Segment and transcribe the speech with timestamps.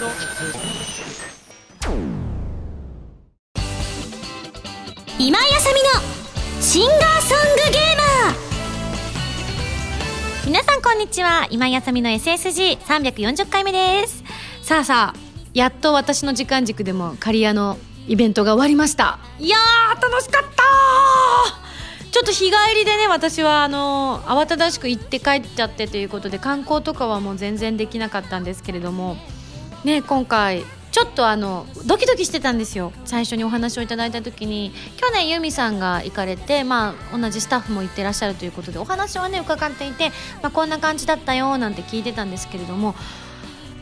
[0.00, 0.12] 今井
[5.28, 5.90] あさみの
[6.62, 8.34] シンガーソングゲーマー。
[10.46, 11.46] 皆さんこんにちは。
[11.50, 14.24] 今井あさみの SSG340 回目です。
[14.62, 15.18] さあさあ
[15.52, 17.76] やっと私の時間軸でも刈谷の
[18.08, 19.18] イベントが終わりました。
[19.38, 20.62] いやー楽しかった
[22.10, 29.18] ちょっと日帰りでね私はあの慌ただしく行って帰っちゃってということで観光とかはもう全然できなかったんですけれども
[29.84, 32.92] ね今回ちょっとあのドキドキしてたんですよ。
[33.04, 34.72] 最初にお話をいただいた時に。
[34.96, 40.10] 去年由美さんが行かれて、まあ、同じスタッフも行ってらっしゃるということでお話はね伺っていて、
[40.42, 42.94] まあ、こんな感じだったよなんて聞いてたんですけれども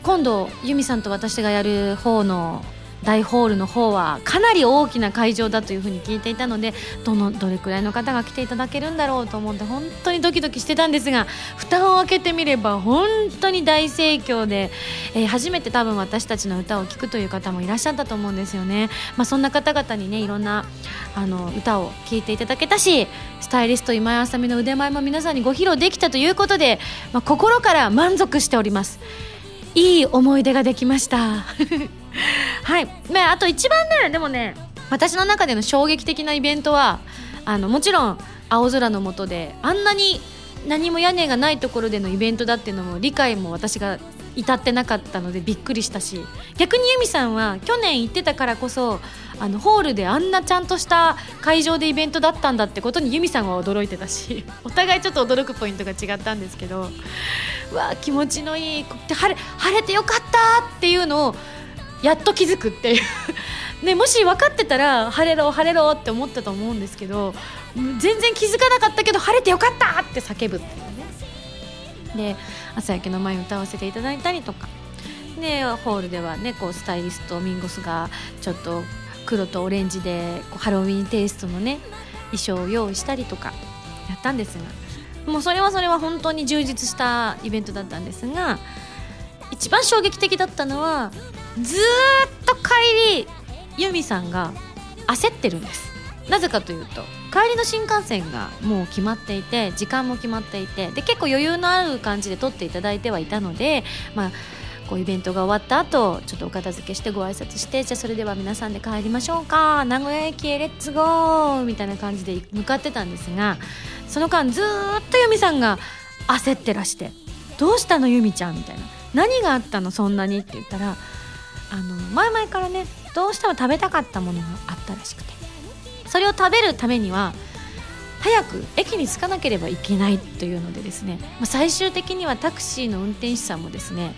[0.03, 2.63] 今度由美さんと私がやる方の
[3.03, 11.25] 大ホールの方はかなり大きな会場だというふうに聞いていたのでどのどれくらいの方が来ていただけるんだろうと思って本当にドキドキしてたんですが
[11.57, 13.07] 蓋を開けてみれば本
[13.41, 14.71] 当に大盛況で、
[15.15, 20.65] えー、初めて多分私たちの歌を聴くという方もいらっしゃったと思うんですよね、まあ、そんな方々にねいろんな
[21.15, 23.07] あの歌を聴いていただけたし
[23.41, 26.79] スタイリスト今井あさみの腕前も皆さんにご披露できたということで、
[27.13, 28.99] まあ、心から満足しております。
[29.79, 31.45] いい思い出ができました。
[32.63, 34.55] はい、ね、あと一番ねでもね
[34.89, 36.99] 私の中での衝撃的なイベントは
[37.45, 38.17] あのもちろん
[38.49, 40.19] 青空の下であんなに
[40.67, 43.99] 何も屋根がないところでのイベントだっていうのも理解も私が
[44.35, 46.23] 至ってなかったのでびっくりしたし
[46.57, 48.99] 逆に由美さんは去年行ってたからこそ
[49.39, 56.81] あのホールであんなちゃんとした会場でイベントだったんだってことに由美さんは驚いてたし お互いちょっと驚くポイントが違ったんですけど
[57.73, 61.35] わあ気持ちのいい晴れ晴れてよかったっていうのを
[62.01, 63.01] やっと気づくっていう。
[63.83, 67.33] ね、もし分かってたら晴れろ晴れろって思ったと思うんですけど
[67.97, 70.88] 全然気づかなかったけど晴れてよかったって叫ぶっていう。
[72.19, 72.35] で
[72.75, 74.67] 朝焼けの前に歌わせていただいたりとか。
[75.39, 78.09] でホールではねこうスタイリストミンゴスが
[78.41, 78.83] ちょっと
[79.25, 81.79] 黒とオレンジでこうハロウィンテイストのね
[82.31, 83.53] 衣装を用意したりとか
[84.09, 84.89] やったんですが。
[85.31, 88.57] もうそれはそれは本当に充実したイベントだったんですが
[89.51, 91.11] 一番衝撃的だったのは
[91.61, 91.79] ずっ
[92.45, 92.61] と帰
[93.15, 93.27] り
[93.77, 94.51] ユミさんが
[95.07, 95.88] 焦ってるんです。
[96.29, 97.01] なぜかというと
[97.31, 103.83] 帰りの新幹線がもう決まっていて時間も決まっていてで結構余裕のある感じで撮っていただいてはいたので、
[104.15, 104.31] まあ、
[104.89, 109.85] こうイベントが終わった後ちょっとお片付けしてご挨拶してじゃあそれでは皆さんで帰りましょうか。
[109.85, 113.57] 名古屋駅へレッツゴーみたいな感じで向かってたんですが
[114.07, 114.65] その間ずっ
[115.11, 115.77] とユミさんが
[116.27, 117.11] 焦ってらして
[117.57, 118.81] 「どうしたのユミちゃん」みたいな
[119.13, 120.95] 「何があったのそんなに」って言ったら
[121.71, 122.85] あの前々からね
[123.15, 125.38] どうしても食べたかったものがあったらしくて。
[126.09, 127.33] それを食べるためには
[128.21, 134.13] 早く駅に着かなければいけないというのでですね、最終的にはタクシーの運転手さんもですね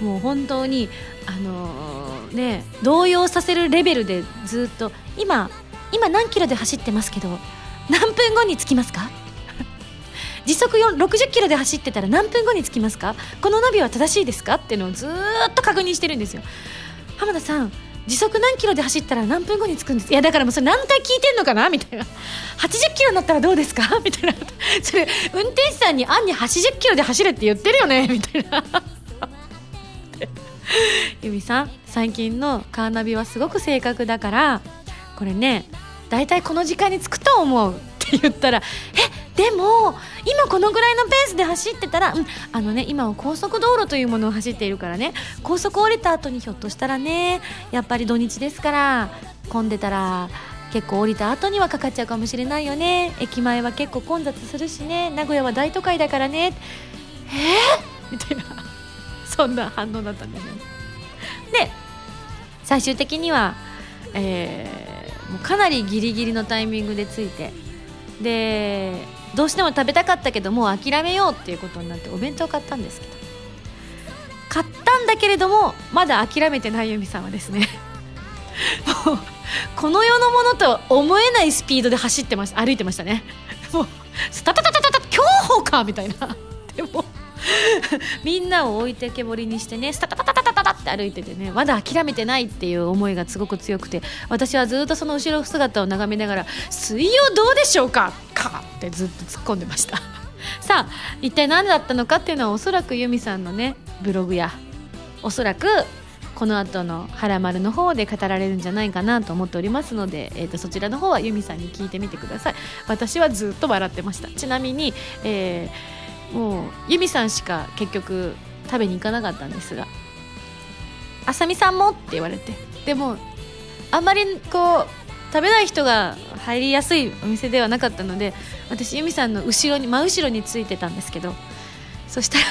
[0.00, 0.88] もう本当に、
[1.26, 5.50] あのー、ね、動揺させるレベルでずっと今
[5.92, 7.28] 今何キロで走ってますけど
[7.90, 9.10] 何分後に着きますか？
[10.46, 13.16] 時速60キロで走ってたら何分後に着きますか？
[13.42, 14.54] このナビは正しいですか？
[14.54, 15.10] っていうのをずっ
[15.54, 16.42] と確認してるんですよ。
[17.16, 17.72] 浜田さん
[18.10, 20.10] 時速何キロで走ったら何分後に着くんです？
[20.12, 21.70] いやだからもうそれ何回聞いてんのかな？
[21.70, 22.04] みたいな。
[22.58, 23.82] 80キロになったらどうですか？
[24.04, 24.34] みたいな。
[24.82, 28.08] それ運転手さんにあんに80キロで走れって言ってるよね？
[28.10, 28.64] みたいな。
[31.22, 34.60] ゆみさん最近のカーナビはすごく正確だから
[35.16, 35.64] これね
[36.08, 37.74] 大体この時間に着くと思う。
[38.18, 39.94] 言ったらえでも
[40.24, 49.10] 今このぐらいのペースで走ってたら、うん、あのね今は高速道路というものを走っているからね高速降りた後にひょっとしたらねやっぱり土日ですから
[49.48, 50.28] 混んでたら
[50.72, 53.12] 結構降りた後にはかかっちゃうかもしれないよね。
[53.18, 55.10] 駅前は結構混雑するしね。
[55.10, 56.52] 名古屋は大都会だからね。
[57.26, 58.10] え？
[58.10, 58.70] ー、みたいな。
[59.30, 60.54] そんな反応だったんですよ
[61.52, 61.70] で
[62.64, 63.54] 最終的には、
[64.12, 67.52] えー、もうかなりギリギリのタイミングで着いて
[68.20, 68.94] で
[69.34, 73.20] どうしても食べたかったけどもう諦めようっていうことになってお弁当買ったんですけど。
[74.50, 77.68] 買ったんだけれどもまだ諦めてない由美さんはですね
[79.06, 79.18] もう
[79.76, 83.22] この世のものとは思えないスピードで走ってました歩いてましたね。
[83.72, 83.88] もう
[84.30, 86.36] スタタタタタタ競歩かみたいな。
[86.74, 87.04] でも
[88.22, 90.29] みんなを置いてけぼりにしてねスタタタタ
[90.72, 99.98] って歩いててねまだ諦めてないっていう思いがすごく強くて私はずっとその後ろ姿を眺めながら「水曜どうでしょうか?」かってずっと突っ込んでました
[100.60, 100.88] さあ
[101.20, 104.50] 一体何だったのかっていうのはおそらく由美さんのねブログや
[105.22, 105.66] おそらく
[106.34, 112.54] この後の「はらまる」の方で語られるんじゃないかなと思っておりますので、えー、とそちらの方は由美さんに聞いてみてください
[112.86, 118.34] 私はずっと笑ってましたちなみに、えー、もう由美さんしか結局
[118.66, 119.86] 食べに行かなかったんですが
[121.26, 121.90] あさみさんも？
[121.90, 122.52] って言われて。
[122.84, 123.16] でも
[123.90, 124.86] あんまりこう
[125.32, 128.32] 食べない人が入りやすいお店ではなかったので
[128.68, 131.34] 私由美さんの後ろに真後ろについてたんですけど
[132.08, 132.44] そしたら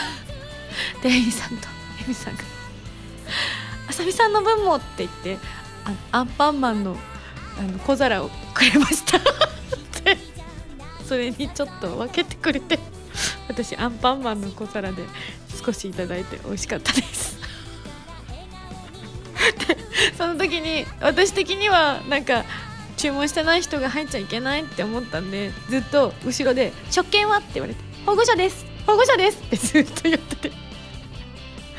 [1.01, 1.67] 店員さんと
[1.99, 2.43] 由美さんが
[3.89, 5.37] 「あさみさんの分も」って言って
[6.11, 6.97] あアンパンマンの
[7.57, 9.17] あの小皿をくれました。
[9.17, 9.21] っ
[10.03, 10.17] て
[11.05, 12.79] それにちょっと分けてくれて
[13.49, 15.03] 私アンパンマンの小皿で
[15.65, 17.38] 少しいただいて美味しかったです。
[19.67, 19.77] で
[20.17, 22.45] その時に私的にはなんか
[22.97, 28.65] 注文してない人が入っちゃいけないって思ったんでずっと後ろで「食券は?」って言われて「保護者です。
[28.85, 30.69] 保護者です」ってずっと言ってて。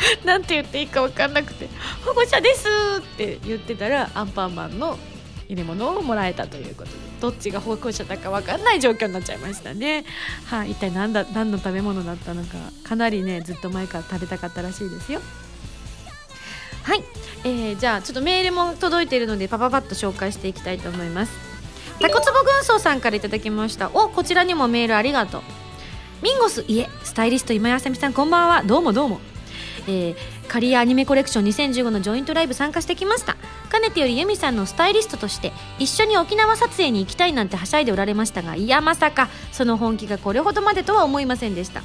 [0.24, 1.68] なんて言っていいか分かんなくて
[2.04, 2.66] 「保護者です」
[2.98, 4.98] って言ってたらアンパンマンの
[5.46, 10.04] 入れ物をもらえたということでどっちが保護者だか分かんない状況になっちゃいましたね。
[10.46, 15.20] はい、一体何だ何の食べ物だったのかかなりねずっと前から食べたかったらしいですよ。
[16.82, 17.04] はい、
[17.44, 21.32] えー、じゃあちょっとメールも届いているのでパパパッと紹介していきたいと思います。
[22.00, 23.90] タコツボ軍曹さんからいただきました。
[23.92, 25.42] おこちらにもメールありがとう。
[26.22, 28.62] ミンゴスいえスタイリスト今井あさみさんこんばんは。
[28.62, 29.20] どうもどうも
[29.86, 30.16] えー、
[30.48, 33.36] カリアアニメコレクション2015のジョイントライブ参加してきました。
[33.70, 41.82] かねてよりユミさんのスタイリストとして一緒に沖縄撮影に行きたいなんてはしゃいでおられましたがいやまさかその本気がこれほどまでとは思いませんでした。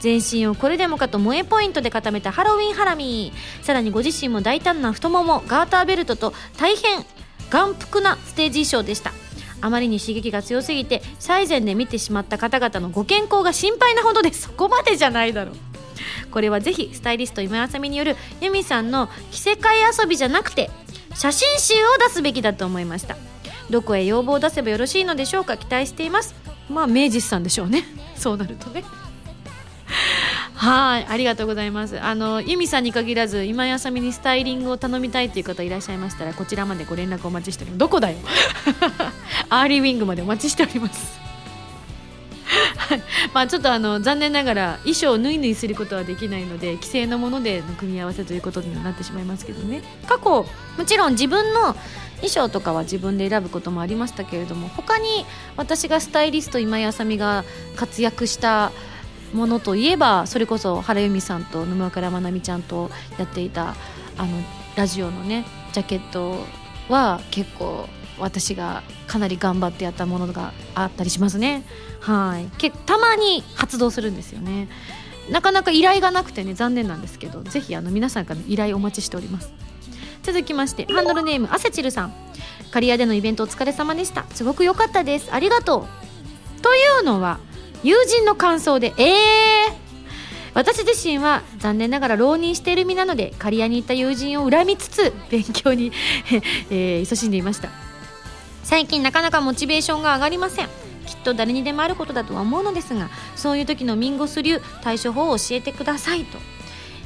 [0.00, 3.32] 全身をこれでもかと萌えポイントで固めたハロウィンハラミ。
[3.62, 7.04] さらにご自身も大胆な太ももガーターベルトと大変
[7.50, 9.12] 眼福なステージ衣装でした。
[9.60, 15.54] あまりに刺激が強すぎて最善で見てしまった方々のご健康が心配なほどでそこまでじゃないだろう。
[16.30, 20.70] これはぜひスタイリスト今あさみによるユミさんの着せ替え遊びじゃなくて
[21.14, 23.16] 写真集を出すべきだと思いました。
[23.70, 26.34] どこへ要望を出せばよろしいのでしょうか期待しています。
[26.70, 27.84] まあ明治さんでしょうね。
[28.14, 28.84] そうなるとね。
[30.58, 32.00] はいありがとうございます。
[32.00, 37.78] あのユミさんに限らず今やさみにスタイリングを頼みたいという方いらっしゃいましたらこちらまでご連絡お待ちしております。
[37.78, 38.16] どこだよ？
[39.50, 41.16] アーリーウィングまでお待ちしております。
[43.32, 49.82] まあちょっとあの残念ながら衣装を縫い縫いすることはできないので既成のものでの組み合わせということにはなってしまいますけどね。
[50.08, 50.44] 過去
[50.76, 51.76] もちろん自分の
[52.16, 55.24] 衣装とかは自分で選ぶこともありましたけれども他に
[55.56, 57.44] 私がスタイリスト今井あさみが
[57.76, 58.72] 活躍した
[59.32, 63.74] ものといえばそれこそ原由美さんと沼倉まなみちゃんとやっていた
[64.16, 64.28] あの
[64.76, 66.36] ラジオのねジャケット
[66.88, 67.86] は結構
[68.18, 71.64] 私がかなり頑張ってやったものがあったりしますね。
[72.00, 72.50] はい。
[72.58, 74.68] けたまに発動するんですよね。
[75.30, 79.52] なかなか依頼がなくてね残念なんですけどぜひあの皆さんからの依頼お待ちしております。
[80.22, 82.14] 続きましてハンドルネームアセチルさん。
[82.70, 84.26] 刈谷でのイベントお疲れ様でした。
[84.30, 85.32] すごく良かったです。
[85.32, 85.86] ありがと
[86.58, 86.62] う。
[86.62, 87.38] というのは
[87.82, 89.88] 友人の感想でえー。
[90.54, 95.92] 私自身は残念ながら浪人している身なので刈谷に行った友人を恨みつつ勉強に
[96.70, 97.68] えー、勤しんでいました。
[98.64, 100.68] 最近なかなかモチベーションが上がりません。
[101.06, 106.38] きっと誰にでもあることだとは思うのですがそういう時のミンゴス流対処法を教えてくださいと。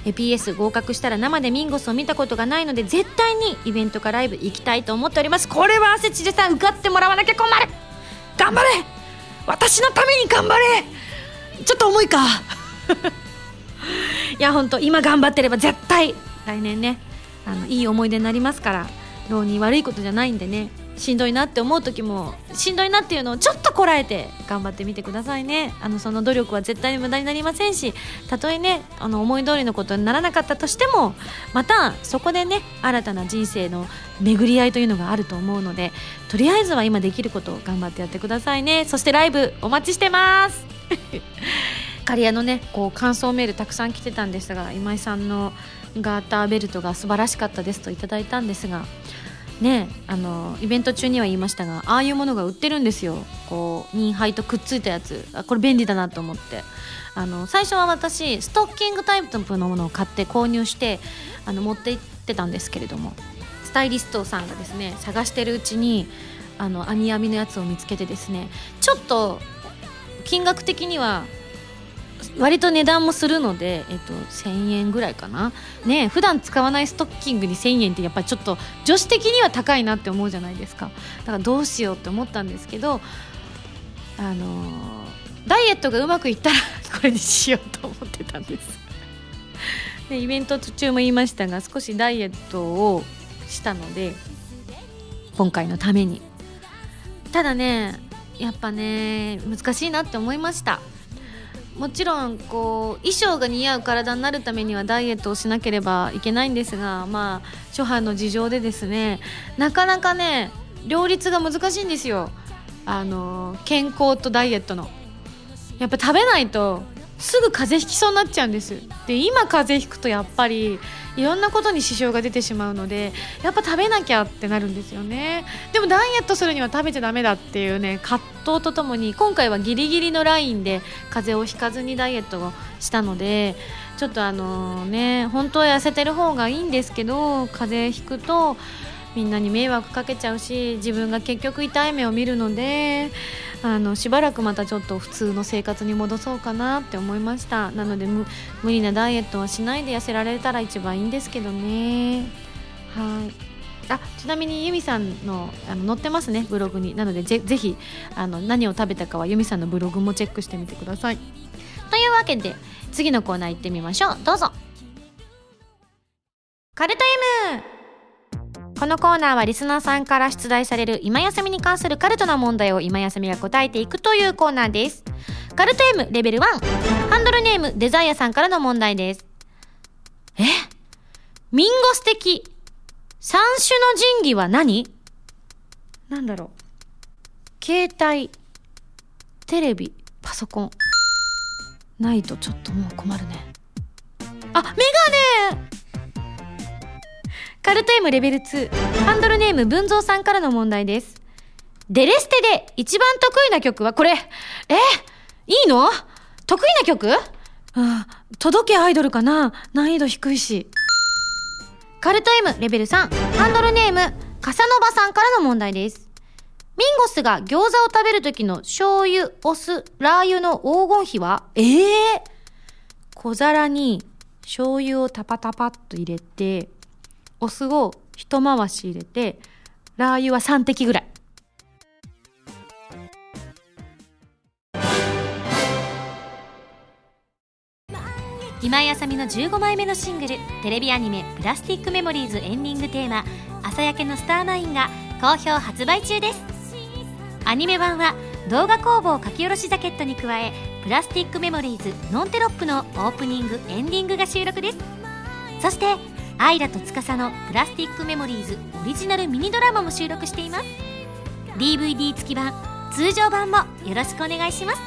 [0.06, 5.46] PS 合格したら生でミンゴスを見たことがないので絶対にイベントかライブ行きたいと思っております。
[5.46, 7.68] これは汗ちでさん受かってもらわなきゃ困る。
[8.38, 9.01] 頑張れ
[9.46, 10.64] 私のために頑張れ。
[11.64, 12.18] ちょっと重いか。
[14.38, 16.14] いや本当今頑張ってれば絶対
[16.46, 16.98] 来年ね
[17.46, 18.86] あのいい思い出になりますから
[19.28, 20.70] 浪人悪いことじゃないんでね。
[20.96, 25.74] しんどいなって思う時もしんどいなっていうのをちょっとこらえて頑張ってみてくださいね。
[25.80, 27.94] あのその努力は絶対に無駄になりませんし
[28.28, 31.14] たとえねあの思い通りのことにならなかったとしても
[31.54, 33.86] またそこでね新たな人生の
[34.20, 35.92] 巡り合いというのがあると思うので
[36.28, 38.84] とりあえずは今できることを頑張ってやってくださいね。
[38.84, 40.64] そしてライブお待ちしてます。
[42.04, 45.52] 刈谷のねこう感想メールたくさん来てたんですが今井さんの
[46.00, 48.84] ガーターベルトが素晴らしかったですといただいたんですが
[49.60, 53.16] ねあのイベント中には言いましたがああいうものが売ってるんですよ。
[53.48, 55.24] こうニーハイとくっついたやつ。
[55.32, 56.62] あこれ便利だなと思って。
[57.14, 60.98] あの最初は私ストッキングタイプのものを買って購入して
[61.44, 63.12] あの持って行ってたんですけれども
[63.64, 66.06] スタイリストさんがですね探してるうちに
[66.58, 68.48] あの網網のやつを見つけてですね
[68.80, 69.40] ちょっと
[70.24, 71.24] 金額的には
[72.38, 75.52] 割と値段もするので、えっと、1000円ぐらいかな。
[75.84, 80.90] ね普段使わないストッキングに1000円ってやっぱりちょっと女子的には高いなって思うじゃないですか。
[81.20, 83.00] だからどうしようって思ったんですけど
[84.18, 85.04] あの、
[85.46, 86.56] ダイエットがうまくいったら
[86.94, 88.78] これにしようと思ってたんです。
[90.08, 93.04] でイベント途中も言いましたが少しダイエットを
[93.48, 94.14] したので
[95.36, 96.20] 今回のために。
[97.32, 97.98] ただね
[98.38, 100.80] やっぱね難しいなって思いました。
[101.76, 109.20] もちろんこう衣装が似合う体になるためにはダイエットをしなければいけないんですがまあ諸般の事情でですね
[109.56, 110.50] なかなかね
[110.86, 112.30] 両立が難しいんですよ。
[112.84, 114.90] あの健康とダイエットの。
[115.78, 116.82] やっぱ食べないと
[117.18, 118.74] すぐ風邪ひきそうになっちゃうんです。
[119.06, 120.78] で今風邪ひくとやっぱり
[121.16, 125.44] いろんなことに支障が出てしまうのでやっぱ食べなきゃってなるんですよね。
[125.72, 133.54] でもダイエットするには食べちゃダメだっていうね葛藤とともに今回はギリギリのラインで風邪をひかずにダイエットをしたので
[133.98, 138.56] ちょっとあのね本当は痩せてる方がいいんですけど風邪ひくと
[139.14, 143.10] みんなに迷惑かけちゃうし自分が結局痛い目を見るので
[143.64, 147.70] あのしばらくまたちょっと普通の生活に戻そうかなって思いました。
[147.70, 148.26] なので無
[148.64, 152.26] 理なダイエットはしないで痩せられたら一番いいんですけどね。
[152.94, 153.52] はい。
[153.88, 156.94] あちなみにユミさんのあの載ってますねブログに。
[156.94, 157.76] なのでぜぜひ
[158.16, 161.18] あの何を食べたかはユミさんのブログもチェックしてみてください。
[161.90, 162.54] というわけで
[162.90, 164.18] 次のコーナー行ってみましょう。
[164.24, 164.50] どうぞ。
[166.74, 167.04] カルト
[167.52, 167.81] M
[168.82, 175.04] このコーナーはリスナーさんから出題される今休みに関するカルトな問題を今休みが答えていくというコーナーです。
[175.54, 176.42] カルト M レベル1。
[177.08, 179.24] ハンドルネームデザイアさんからの問題です。
[180.36, 180.42] え？
[181.52, 182.42] ミンゴス的
[183.20, 183.86] 三種の
[184.18, 184.92] 神器は何？
[186.08, 186.50] なんだろ
[187.60, 187.64] う。
[187.64, 188.30] 携帯、
[189.46, 190.70] テレビ、パソコン。
[192.00, 193.52] ないとちょっともう困るね。
[194.54, 195.68] あ、メガネ
[197.64, 201.14] カルト M レベル2、ハンドルネーム文蔵さんからの問題です。
[201.88, 204.10] デレステで一番得意な曲はこれ。
[204.10, 204.16] え
[205.46, 205.88] いいの？
[206.44, 207.08] 得意な曲？
[207.74, 208.08] あ
[208.40, 209.52] 届けアイドルかな？
[209.74, 210.66] 難易度低いし。
[212.00, 216.10] カルト M レベル3、ハンドルネーム、カサノバさんからの問題です。
[216.76, 221.44] ミンゴスが餃子を食べる時の醤油、お酢、ラー油の黄金比は？
[221.54, 222.24] ええ
[223.14, 224.02] 小皿に
[224.40, 226.68] 醤油をタパタパっと入れて、
[227.42, 229.40] お酢を一回し入れて、
[229.96, 231.06] ラー油は3滴ぐらい。
[238.62, 243.24] 今井あさみの15枚目のシングルテレビアニメ「プラスティックメモリーズ」エンディングテーマ
[243.64, 244.88] 「朝焼けのスターナイン」が
[245.20, 246.44] 好評発売中です
[247.44, 248.14] アニメ版は
[248.48, 250.52] 動画工房書き下ろしジャケットに加え
[250.84, 254.78] 「プラスティックメモリーズノンテロップ」のオープニングエンディングが収録です
[255.60, 256.11] そして
[256.44, 260.64] アイラと司の「プラスティックメモリーズ」オリジナルミニドラマも収録しています。
[261.56, 262.52] DVD 付き版
[262.90, 264.80] 通常版もよろしくお願いします。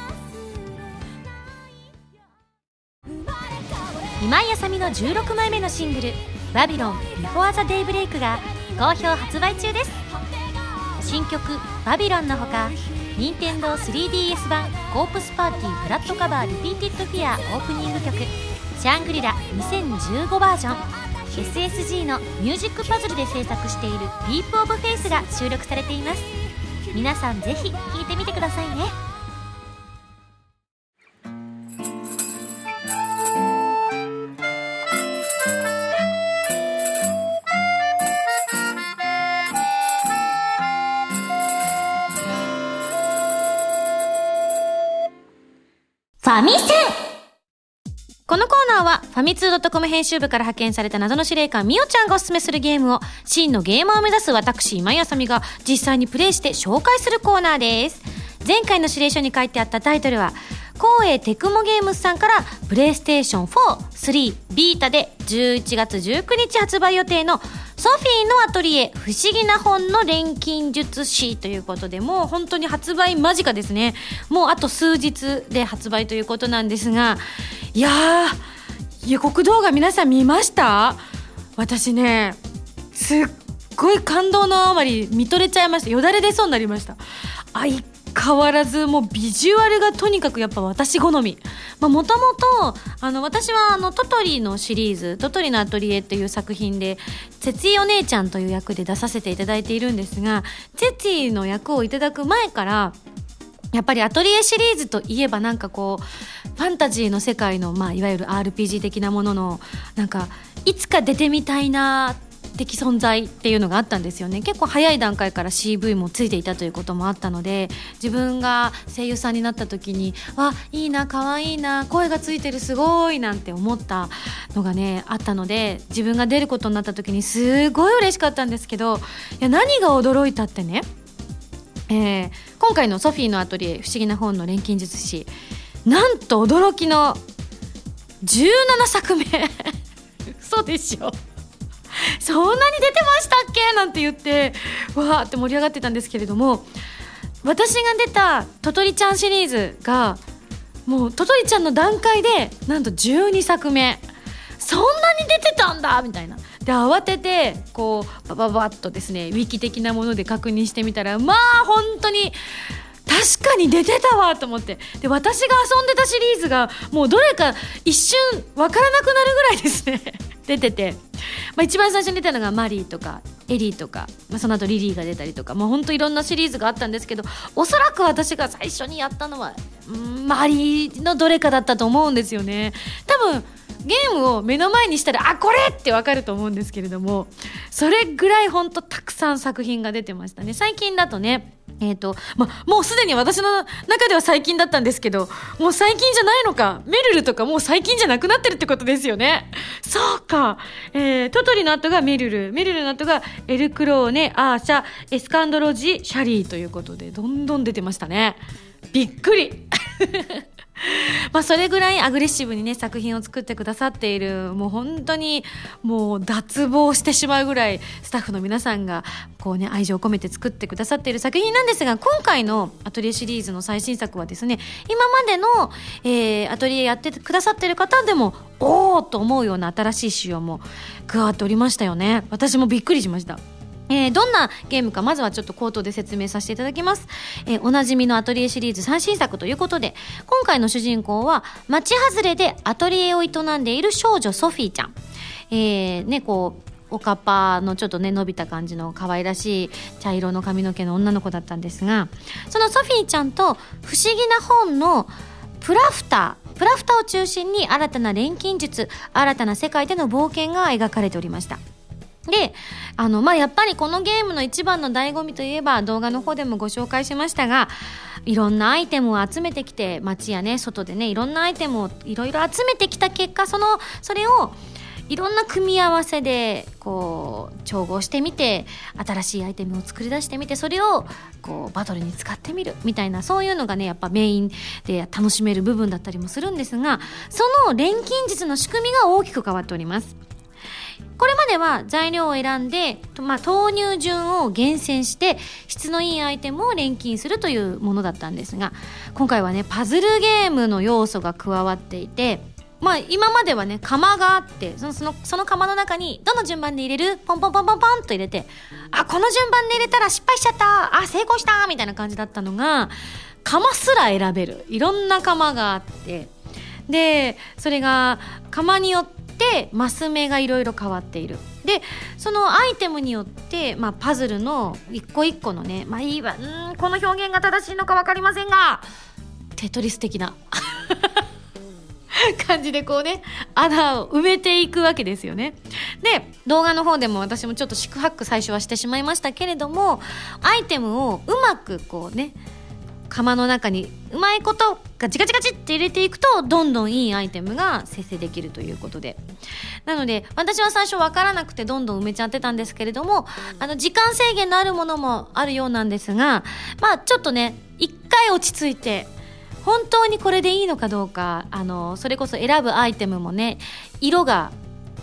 [4.22, 6.12] 今井あさみの16枚目のシングル
[6.52, 8.38] 「バビロンビフォーザデイブレイクが
[8.78, 9.90] 好評発売中です。
[11.00, 11.40] 新曲
[11.86, 12.68] 「バビロンのほか
[13.16, 18.18] 任天堂 3DS 版「コープスパーティー Blood Covered Repeated Fear」オープニング曲
[18.78, 20.76] 「シャングリラ2015バージョン」
[21.36, 26.22] SSG のミュージックパズルで制作している「ディープオブフェイスが収録されています。
[26.94, 28.84] 皆さんぜひ聴いてみてくださいね。
[46.22, 46.64] ファミセ
[47.02, 47.05] ン。
[48.26, 58.02] このコーナーはファミツー .com 編集部から派遣された謎の司令官みおちゃんがおすすめするゲームを真のゲーマーを目指す私今井あさみが実際にプレイして紹介するコーナーです。
[58.44, 60.32] 前回の指令書に書いてあったタイトルは
[60.74, 62.34] 光栄テクモゲームスさんから
[62.68, 67.40] プレイステーション4、3、ビータで11月19日発売予定の
[67.76, 73.94] ソフィーのアトリエ不思議な本の錬金術師ということでもう本当に発売間近ですね。
[74.30, 77.18] もうあと数日で発売ということなんですが
[77.74, 80.96] いやー予告動画皆さん見ました？
[81.56, 82.34] 私ね
[82.92, 83.18] すっ
[83.76, 85.90] ごい感動のあまり見とれちゃいました。
[85.90, 86.96] よだれ出そうになりました。
[87.52, 87.74] 相
[88.18, 91.38] 変わらずもうビジュアルがとにかくやっぱ私好み。
[91.80, 92.04] もとも
[92.62, 92.74] と
[93.20, 96.96] 私はあのトトリのシリーズ「トトリのアトリエ」という作品で
[97.40, 100.42] ツェツィお姉ちゃんという役で出させていただいているんですが
[100.74, 102.92] ツェツィの役をいただく前から
[103.72, 109.60] やっぱりアトリエシリーズといえばなんかこうファンタジーの世界の、まあ、いわゆる RPG 的なものの
[109.96, 110.28] なんか
[110.64, 112.16] いつか出てみたいな
[112.56, 114.42] 的存在っていうのがあったんですよね。
[114.42, 124.08] 結構早い段階から CV もついていたということもあったので自分が声優さんになった時にわいいな可愛いいな声がついてるすごいなんて思った
[124.54, 129.00] のがねあったので自分が出ることになった時にすごい嬉しかったんですけどい
[129.40, 130.82] や何が驚いたってね
[131.88, 135.26] えー今回のソフィーのアトリエ不思議な本の錬金術師
[135.84, 137.16] なんと驚きの
[138.24, 138.48] 17
[138.86, 139.24] 作目。
[140.40, 141.12] 嘘でしょ。
[142.26, 143.76] そんなに出てましたっけ？
[143.76, 144.52] なんて言って
[144.96, 146.66] わーって盛り上がってたんですけれども
[147.44, 150.18] 私が出た「ととりちゃん」シリーズが
[150.86, 154.00] もうととりちゃんの段階でなんと12作目
[154.58, 154.86] そんな
[155.22, 156.02] に出てたんだ！
[156.02, 156.36] みたいな。
[156.64, 162.32] で慌ててこうバババッとですねウィキ的なもので確認してみたらまあ本当に
[163.06, 164.80] 確かに出てたわと思って。
[165.00, 165.46] で私が
[165.78, 167.54] 遊んでたシリーズがもうどれか
[167.84, 168.18] 一瞬
[168.56, 170.02] わからなくなるぐらいですね。
[170.46, 170.92] 出てて、
[171.56, 177.24] まあ、一番最初に出たのがマリーとかエリーとか、まあ、その後リリーが出たりとかもうほんといろんなシリーズがあったんですけど
[177.54, 179.54] おそらく私が最初にやったのは、
[179.96, 182.72] ん、マリーのどれかだったと思うんですよね。
[183.06, 183.44] 多分
[183.84, 187.28] ゲームを目の前にしたらあこれってわかると思うんですけれども
[187.70, 190.54] それぐらいほんとたくさん作品が出てましたね。
[190.54, 195.28] 最近だとねえっ、ー、と、ま、もうすでに私の中では最近だったんですけど、
[195.58, 196.82] もう最近じゃないのか。
[196.86, 199.50] メルルとかもう最近じゃなくなってるってことですよね。
[199.82, 200.58] そうか。
[200.92, 208.36] えー、トトリの後がメルル、メルルの後がエルクローネ、アーシャ、エスカンドロジ、シャリーということで、どんどん出てましたね。
[208.92, 209.66] びっくり
[211.32, 215.44] まあそれぐらいアグレッシブにね作品を作ってくださっているもう本当に
[215.82, 219.04] もう脱帽してしまうぐらいスタッフの皆さんが
[219.38, 225.72] こうね愛情を込めて作ってくださっている作品なんですが今回のアトリエシリーズの最新作はですね今までの、
[226.04, 230.60] え、アトリエやってくださってる方でもおおと思うような新しい仕様も
[231.06, 232.24] 加わっておりましたよね。
[232.30, 233.38] 私もびっくりしました。
[233.88, 237.06] えー、どんなゲームかまずはちょっと口頭で説明させていただきます、
[237.46, 239.94] えー、おなじみのアトリエシリーズ最新作ということで
[240.26, 243.28] 今回の主人公は町外れでアトリエを営
[243.58, 244.94] んでいる少女ソフィーちゃん、
[245.50, 252.08] えー、ねこうおかっぱのちょっとね伸びた感じの可愛らしい茶色の髪の毛の女の子だったんですが
[252.48, 253.54] そのソフィーちゃんと不思
[254.14, 255.08] 議な本の
[255.60, 261.58] プラフタープラフタを中心に新たな錬金術新たな世界での冒険が描かれておりました。
[262.26, 262.54] で、
[262.96, 267.68] あの、まあ、やっぱりこのゲームの一番の醍醐味といえば動画の方でもご紹介しましたが、
[268.24, 273.66] いろんなアイテムを集めてきて、街やね、外でね、いろんなアイテムをいろいろ集めてきた結果、その、
[274.02, 274.52] それを、
[275.08, 278.66] いろんな組み合わせでこう調合してみて
[279.06, 281.06] 新しいアイテムを作り出してみてそれを
[281.42, 284.50] こうバトルに使ってみるみたいなそういうのがねやっぱメイン
[284.84, 287.00] で楽しめる部分だったりもするんですが
[287.30, 290.25] その錬金術の仕組みが大きく変わっております。
[291.18, 298.72] これまでは材料を選んで、まあ、投入順を厳選して質のいいアイテムを錬金するというものだったんですが
[299.14, 302.40] 今回はねパズルゲームの要素が加わっていて
[302.80, 307.16] まあ今まではね釜があってそのそのその釜の中にどの順番で入れる？
[307.16, 308.46] ポンポンポンポンポンと入れて
[308.90, 312.90] あこの順番で入れたら失敗しちゃったあ成功したみたいな感じだったのが
[313.44, 314.66] 釜すら選べる。
[314.68, 316.28] いろんな釜があって。
[316.88, 321.38] でそれが釜によっててマス目がいろいろ変わっている。
[321.64, 321.82] で
[322.16, 328.80] そのアイテムによって、まあ、パズルの一個一個のねまあいいわうんこの表現が正しいのか分かりませんが
[329.56, 330.34] テトリス的な
[332.46, 333.22] 感じでこうね
[333.54, 335.54] 穴を埋めていくわけですよね。
[336.02, 340.00] で動画の方でも私もちょっと四苦八苦最初はしてしまいましたけれども
[340.42, 342.32] アイテムをうまくこうね
[343.08, 349.16] 釜の中にうまいことガチガチガチって入れていくとどんどんいいアイテムが生成できるということで。
[349.84, 353.26] なので私は最初分からなくてどんどん埋めちゃってたんですけれども
[353.60, 356.42] あの時間制限のあるものもあるようなんですが
[356.80, 359.06] まあちょっとね一回落ち着いて
[359.64, 363.58] 本当にこれでいいのかどうかあのそれこそ選ぶアイテムもね
[364.00, 364.50] 色が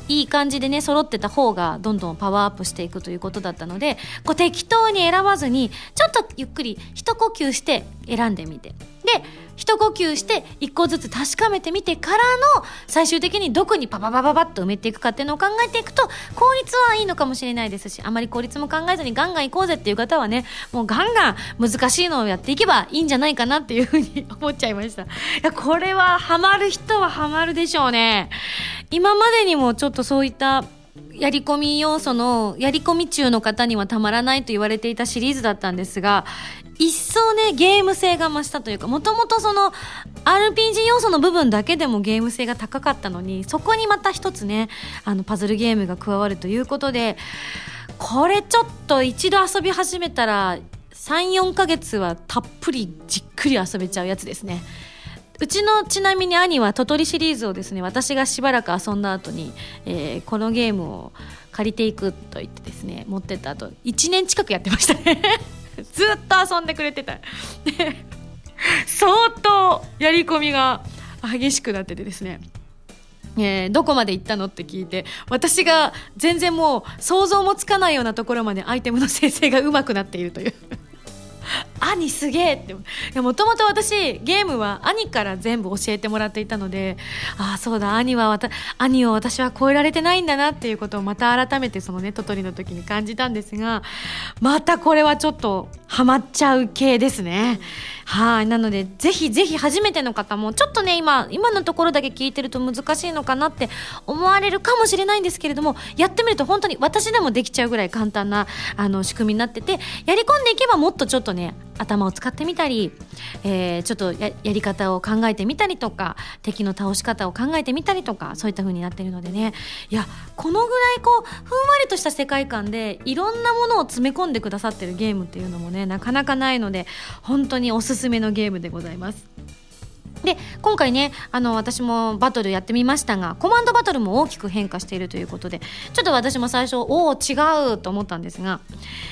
[0.07, 8.73] いい感じでね揃ってた方がどんどんパワーアップしていくということだったのでこう適当に選ばずにちょっとゆっくり一呼吸して選んでみて。
[9.03, 9.23] で
[9.55, 25.03] 一呼吸して一個ずつ確かめてみてからの最終的にどこにパパパパパッと埋めていくかっていうのを考えていくと効率はいいのかもしれないですしあまり効率も考えずにガンガン行こうぜっていう方はねもうガンガン難しいのをやっていけばいいんじゃないかなっていうふうに思っちゃいました。
[25.03, 25.05] い
[25.43, 28.29] やこれはハマる人はハマるでしょうね。
[28.89, 30.63] 今までにもちょっとそういった
[31.13, 36.25] やり込み要素のやり込み中の方にはたまらないと言われていたシリーズだったんですが
[36.79, 39.71] 一層ねゲーム性が増したというかもともとその
[40.25, 44.69] RPG 要素の部分だけでもゲーム性が高かったのにそこにまた一つね
[45.05, 47.17] あのパズルゲームが加わるということで
[47.99, 50.57] これちょっと一度遊び始めたら
[50.93, 54.61] 34ヶ月はたっぷりじっくり遊べちゃうやつですね。
[55.43, 59.51] うちのちなみに兄は「トトリ」シリーズをですね私がしばらく遊んだ後に、
[59.85, 61.11] えー、このゲームを
[61.51, 65.21] 借りていくと言ってですね持ってった後1年近くやってましたね。
[65.91, 67.19] ずっと遊んでくれてた。
[68.87, 70.81] 相当やり込みが
[71.29, 72.39] 激しくなっててですね。
[73.35, 80.53] えー、どこまで行ったのって聞いて私が全然もう想像もつかないようなところまでアイテムの生成が上手くなっているという。
[81.79, 82.73] 兄すげえって
[83.21, 86.97] もともと私ゲームは兄から全部教えてもらっていたので
[87.37, 88.39] ああそうだ兄は
[88.77, 93.83] 兄を私は超えられてないんだなっていうことをまた改めてそのねトトリの時に感じたんですが
[94.41, 97.59] またこれはちょっとハマっちゃう系ですね。
[98.05, 103.69] はいなのでぜひぜひ初めての方もちょっとね今今のところだけ聞いてると難しいのかなって
[104.05, 112.91] 思われるかもしれないんですけれどもやってみると本当に私でもできちゃうぐらい簡単なあの仕組みになっててやり込んでいけばもっとちょっととね頭を使ってみたり、
[113.43, 119.53] えー、ちょっとやり方を考えてみたりとか敵の倒し方を考えてみたりとかそういった風になってるのでね
[119.89, 126.85] いやこのぐらいこうふんわりとした世界観でいろんなものを詰め込んでくださってるゲームっていうのもねなかなかないので
[127.23, 129.32] 本当におすすめのゲームでございます。
[130.23, 137.35] で今回ねあの私もバトルやってみましたがコマンドバトルも大きく変化しているということでちょっと私も最初おお違
[137.73, 138.59] うと思ったんですが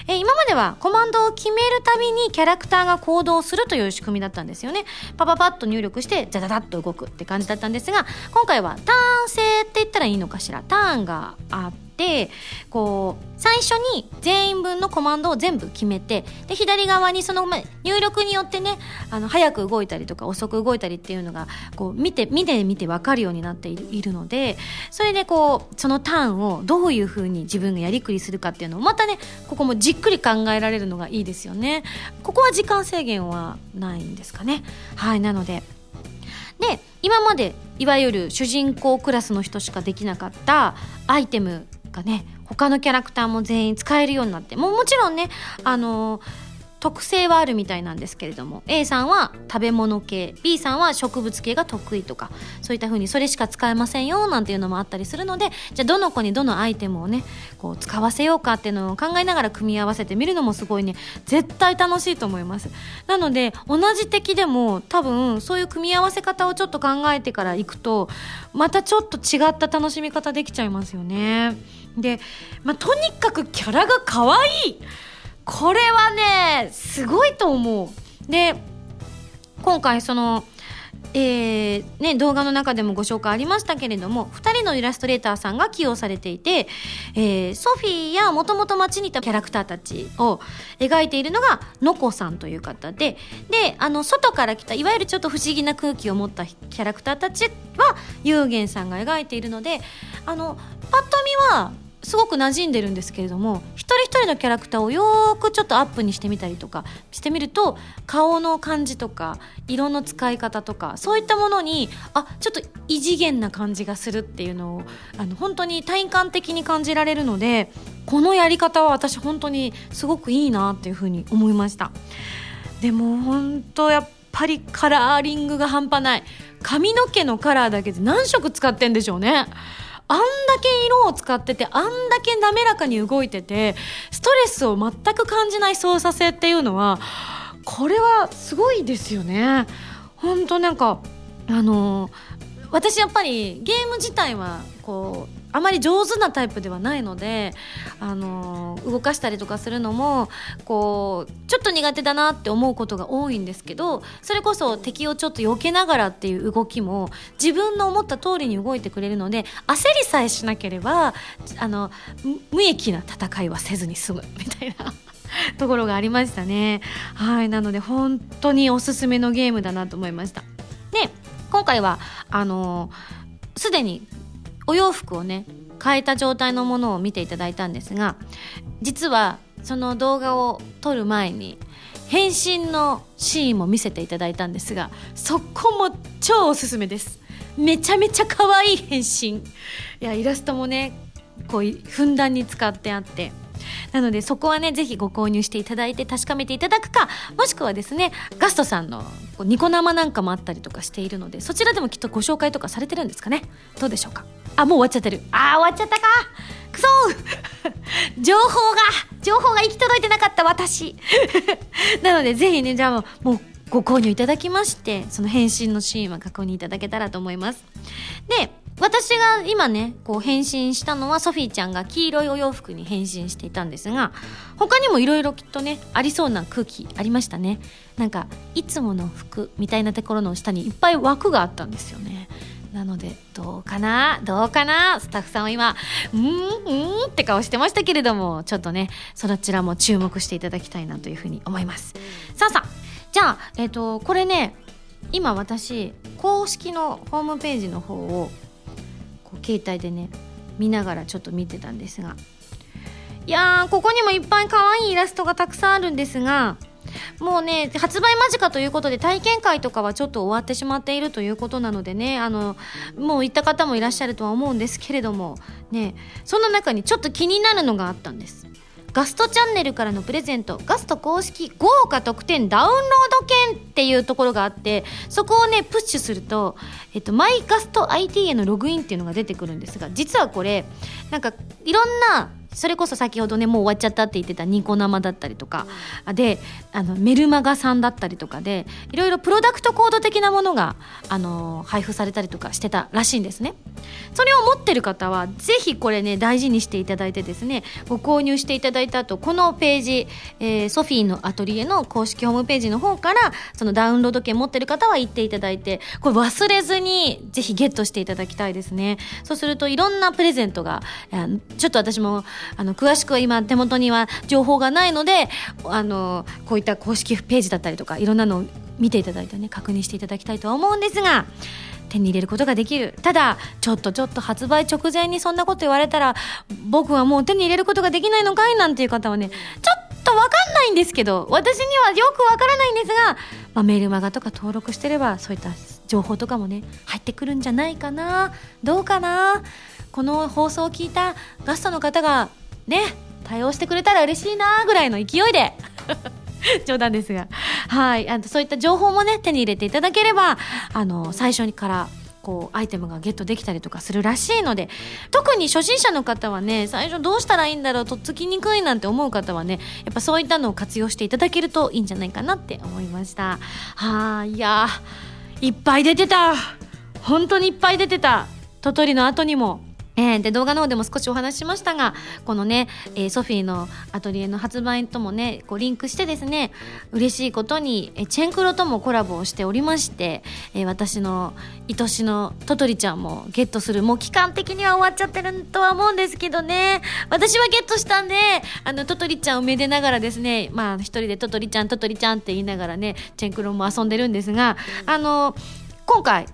[0.08, 4.86] え今まではコマンドを決めるたびにキャラクターが行動するという仕組みだったんですよね。
[5.18, 10.64] パパパッと入力してザザザッと動くって感じだったんですが今回はターン制って言ったらいいのかしら？
[10.68, 12.32] ターンがあってて
[12.72, 17.46] こう最初に全員分のコマンドを全部決めてで左側にその
[17.84, 18.80] 入力によってね
[19.12, 24.58] あの早く動いたりとか遅く動いたりっていうのがこう見て見て見て分かるようになっているので
[24.90, 31.84] それでこうそのターンをどういうふうに自分がやりくりするかっていうのをまたねここもじっくり考えられるのがいいですよね。
[32.24, 34.64] ここは時間制限はないんですかね。
[34.96, 35.62] はいなので
[36.62, 40.76] で今までいわゆる主人公クラスの人しかできなかった
[41.08, 42.26] アイテムがね。
[42.46, 44.56] 他のキャラクターも全員使えるようになって。
[44.56, 45.30] もうもちろんね
[45.64, 46.52] あのー
[46.82, 48.64] 特性はあるみたいなんですけれども。
[48.66, 50.34] A さんは食べ物系。
[50.42, 52.32] B さんは植物系が得意とか。
[52.64, 55.52] そういった風にそれしか使えませんよなんていうのもあったりするので。
[55.74, 57.24] じゃあどの子にどのアイテムをね
[57.60, 60.96] こう使わせようかっていうのを考えながら組み合わせてみるのもすごいね。
[61.28, 62.72] 絶対楽しいと思います。
[63.06, 68.10] なので同じ敵でも多分そういう組み合わせ方をちょっと考えてからいくと
[68.54, 71.56] またちょっと違った楽しみ方できちゃいますよね。
[71.98, 72.20] で、
[72.64, 74.82] まあ、とにかくキャラが可愛い。
[75.44, 78.32] これはねすごいと思う。
[78.32, 78.56] で
[79.62, 80.44] 今回その
[81.14, 86.68] えーね、動画の中でもご紹介ありましたけれども2人のイラストレーターさんが起用されていて、
[87.16, 90.40] えー、ソフィーやもともと街にいたキャラクターたちを
[90.80, 93.18] 描いているのがのこさんという方で
[93.50, 97.52] であの外から来たいわゆるちょっと不思議な空気を持ったキャラクターたちは
[98.24, 99.82] 幽玄さんが描いているので
[100.26, 100.58] あの
[100.90, 109.38] パッと見はすごく馴染んでるんですけれども一人一人のキャラクターをよくちょっとアップにしてみたりとかしてみると顔の感じとか
[109.68, 114.84] 色の使い方とかそういったものにあちょっと異次元な感じがするっていうのを
[115.18, 117.72] あの本当に体感的に感じられるので
[118.06, 121.92] このやり方は私本当にすごくいいなっていうふうに思いました。
[122.82, 126.24] でも本当やっぱりカラーリングが半端ない。
[126.64, 129.46] 髪の毛のカラーだけで何色使ってんでしょうね。
[130.12, 130.24] あんだ
[130.62, 133.76] け色を使っててあんだけ滑らかに動いてて
[134.12, 137.00] ストレスを全く感じない操作性っていうのは
[137.64, 139.68] これはすごいですよね。
[140.18, 141.00] 本当なんか
[141.48, 142.10] あの
[142.72, 147.54] 私やっぱりゲーム自体はこうあまり上手なタイプではないので、
[148.00, 150.30] あの動かしたりとかするのも
[150.66, 157.10] こうちょっと苦手だなって思うことが多いんですけどそれこそ敵をちょっと避けながらっていう動きも
[157.42, 161.14] 自分の思った通りに動いてくれるので焦りさえしなければ
[161.58, 161.92] あの
[162.52, 164.94] 無益な戦いはせずに済む みたいな。
[165.58, 166.82] ところがありましたね。
[167.16, 167.48] はい。
[167.48, 170.42] なので本当におすすめのゲームだなと思いました。
[170.92, 171.10] で、
[171.52, 172.90] 今回は、あの
[173.56, 174.06] すでに
[174.72, 175.46] お洋服をね
[175.84, 178.16] 変えた状態のものを見ていただいたんですが
[178.82, 181.58] 実はその動画を撮る前に
[182.08, 187.20] 変身のシーンも見せていただいたんですがそこも超おすすめです。
[187.58, 189.30] めちゃめちゃ可愛い変身。
[189.30, 189.44] い
[190.00, 190.94] やイラストもね
[191.50, 193.34] こうふんだんに使ってあって。
[193.92, 197.08] なのでそこはねぜひご購入していただいて確かめていただくか
[197.38, 199.04] もしくはですねガストさんの
[199.40, 203.44] ニコ生なんかもあったりとかしているのでそちらでもきっとご紹介とかされてるんですかね。
[203.80, 204.26] どうでしょうか？
[204.56, 205.22] あもう終わっちゃってる。
[205.32, 206.08] あ終わっちゃったか？
[206.72, 206.88] くそ
[208.22, 208.78] 情報が
[209.22, 210.96] 情報が行き届いてなかった私。
[212.04, 217.64] なのでぜひねじゃあもうご購入いただきましてその返信のシーンは確認いただけたらと思います。
[218.28, 224.12] で私が今ね、こう変身したのはソフィーちゃんが黄色いお洋服に変身していたんですが、
[224.58, 227.60] 他にもいろいろきっとね、ありそうな空気ありましたね。
[227.98, 232.28] なんか、いつもの服みたいなところの下にいっぱい枠があったんですよね。
[232.74, 234.20] なので、どうかな？
[234.24, 235.00] どうかな？
[235.00, 235.76] スタッフさんは今、
[236.14, 241.94] うーん、うーんって顔してましたけれども、ちょっとね、そちらも注目していただきたいなというふうに思います。
[242.34, 242.70] さあさあ、
[243.12, 244.56] じゃあ、えっ、と、これね、
[245.12, 248.32] 今私、公式のホームページの方を
[249.44, 250.10] 携帯でね
[250.58, 252.16] 見ながらちょっと見てたんですが。
[253.28, 256.58] いやーここにもいっぱい可愛いイラストがたくさんあるんですが
[257.20, 262.56] もうね発売間近ということで体験会とかはちょっと終わってしまっているということなのでねあの
[262.98, 265.38] もう行った方もいらっしゃるとは思うんですけれども
[265.70, 268.48] ねそんな中にちょっと気になるのがあったんです。
[268.94, 272.82] ガストチャンネルからのプレゼントガスト公式豪華特典ダウンロー
[273.22, 276.58] ド券っていうところがあってそこをねプッシュすると、
[276.94, 280.66] えっと、マイガスト IT へのログインっていうのが出てくるんですが実はこれ
[281.10, 285.68] なんかいろんなそれこそ先ほどねもう終わっちゃったって言ってたニコ生だったりとか
[286.14, 286.38] で
[286.74, 290.76] あのメルマガさんだったりとかでいろいろプロダクトコード的なものが
[291.10, 293.54] あの配布されたりとかしてたらしいんですね。
[294.14, 300.08] それを持ってる方はぜひこれね大事にしていただいてですねご購入していただいた後このページ、
[300.40, 303.20] えー、ソフィーのアトリエの公式ホームページの方から
[303.56, 308.98] そのダウンロード券持ってる方は行っていただいてこれ忘れずにぜひゲットしていただきたいですね。
[309.24, 310.82] そうするといろんなプレゼントが
[311.58, 312.24] ちょっと私も
[312.58, 315.30] あの詳しくは今手元には情報がないので
[315.66, 318.44] あのこういった公式ページだったりとかいろんなのを
[318.80, 321.26] 見ていただいてね確認していただきたいとは思うんですが
[321.90, 322.94] 手に入れることができる。
[323.02, 326.16] ただちょっとちょっと発売直前にそんなこと言われたら
[326.70, 328.56] 僕はもう手に入れることができないのかい？
[328.56, 333.18] なんていう方はねちょっとわかんないんですけど私にはよくわからないんですが、
[333.54, 335.50] まあ、メールマガとか登録してればそういった
[335.88, 338.34] 情報とかもね入ってくるんじゃないかな？
[338.64, 339.44] どうかな？
[339.92, 342.30] この放送を聞いたガストの方が
[342.68, 342.82] ね
[343.26, 345.54] 対応してくれたら嬉しいなぐらいの勢いで。
[346.66, 347.28] 冗談ですが。
[347.68, 348.10] はい。
[348.10, 350.38] あのそういった情報もね手に入れていただければ
[350.74, 351.88] あの最初から
[352.22, 354.70] こうアイテムがゲットできたりとかするらしいので
[355.10, 363.40] 特に初心者の方はね最初どうしたらいいんだろうとっつきにくいなんて思う方はねやっぱそういったのを活用していただけるといいんじゃないかなって思いました。
[363.76, 364.38] はい。
[364.38, 364.68] や
[365.42, 366.36] いっぱい出てた。
[367.02, 368.28] 本当にいっぱい出てた。
[368.62, 369.62] トトリの後にも。
[370.02, 371.94] えー、で動画の方でも少しお話ししましたが
[372.26, 376.52] このね、えー、ソフィーのアトリエの発売ともねこうリンクしてですね
[376.92, 381.34] 嬉しいことに、えー、チェンクロともコラボをしておりまして、えー、私の
[381.70, 386.82] 愛しのトトリちゃんもゲットするもう期間的には終わっちゃってるとは思うんですけどね。
[387.10, 388.16] 私はゲットしたんで
[388.64, 395.36] あのトトリちゃんをめでながらですねまあ一人でトトリちゃんトトリちゃんって言いながらねチェンクロも遊んでるんですがあの
[395.86, 396.26] 今回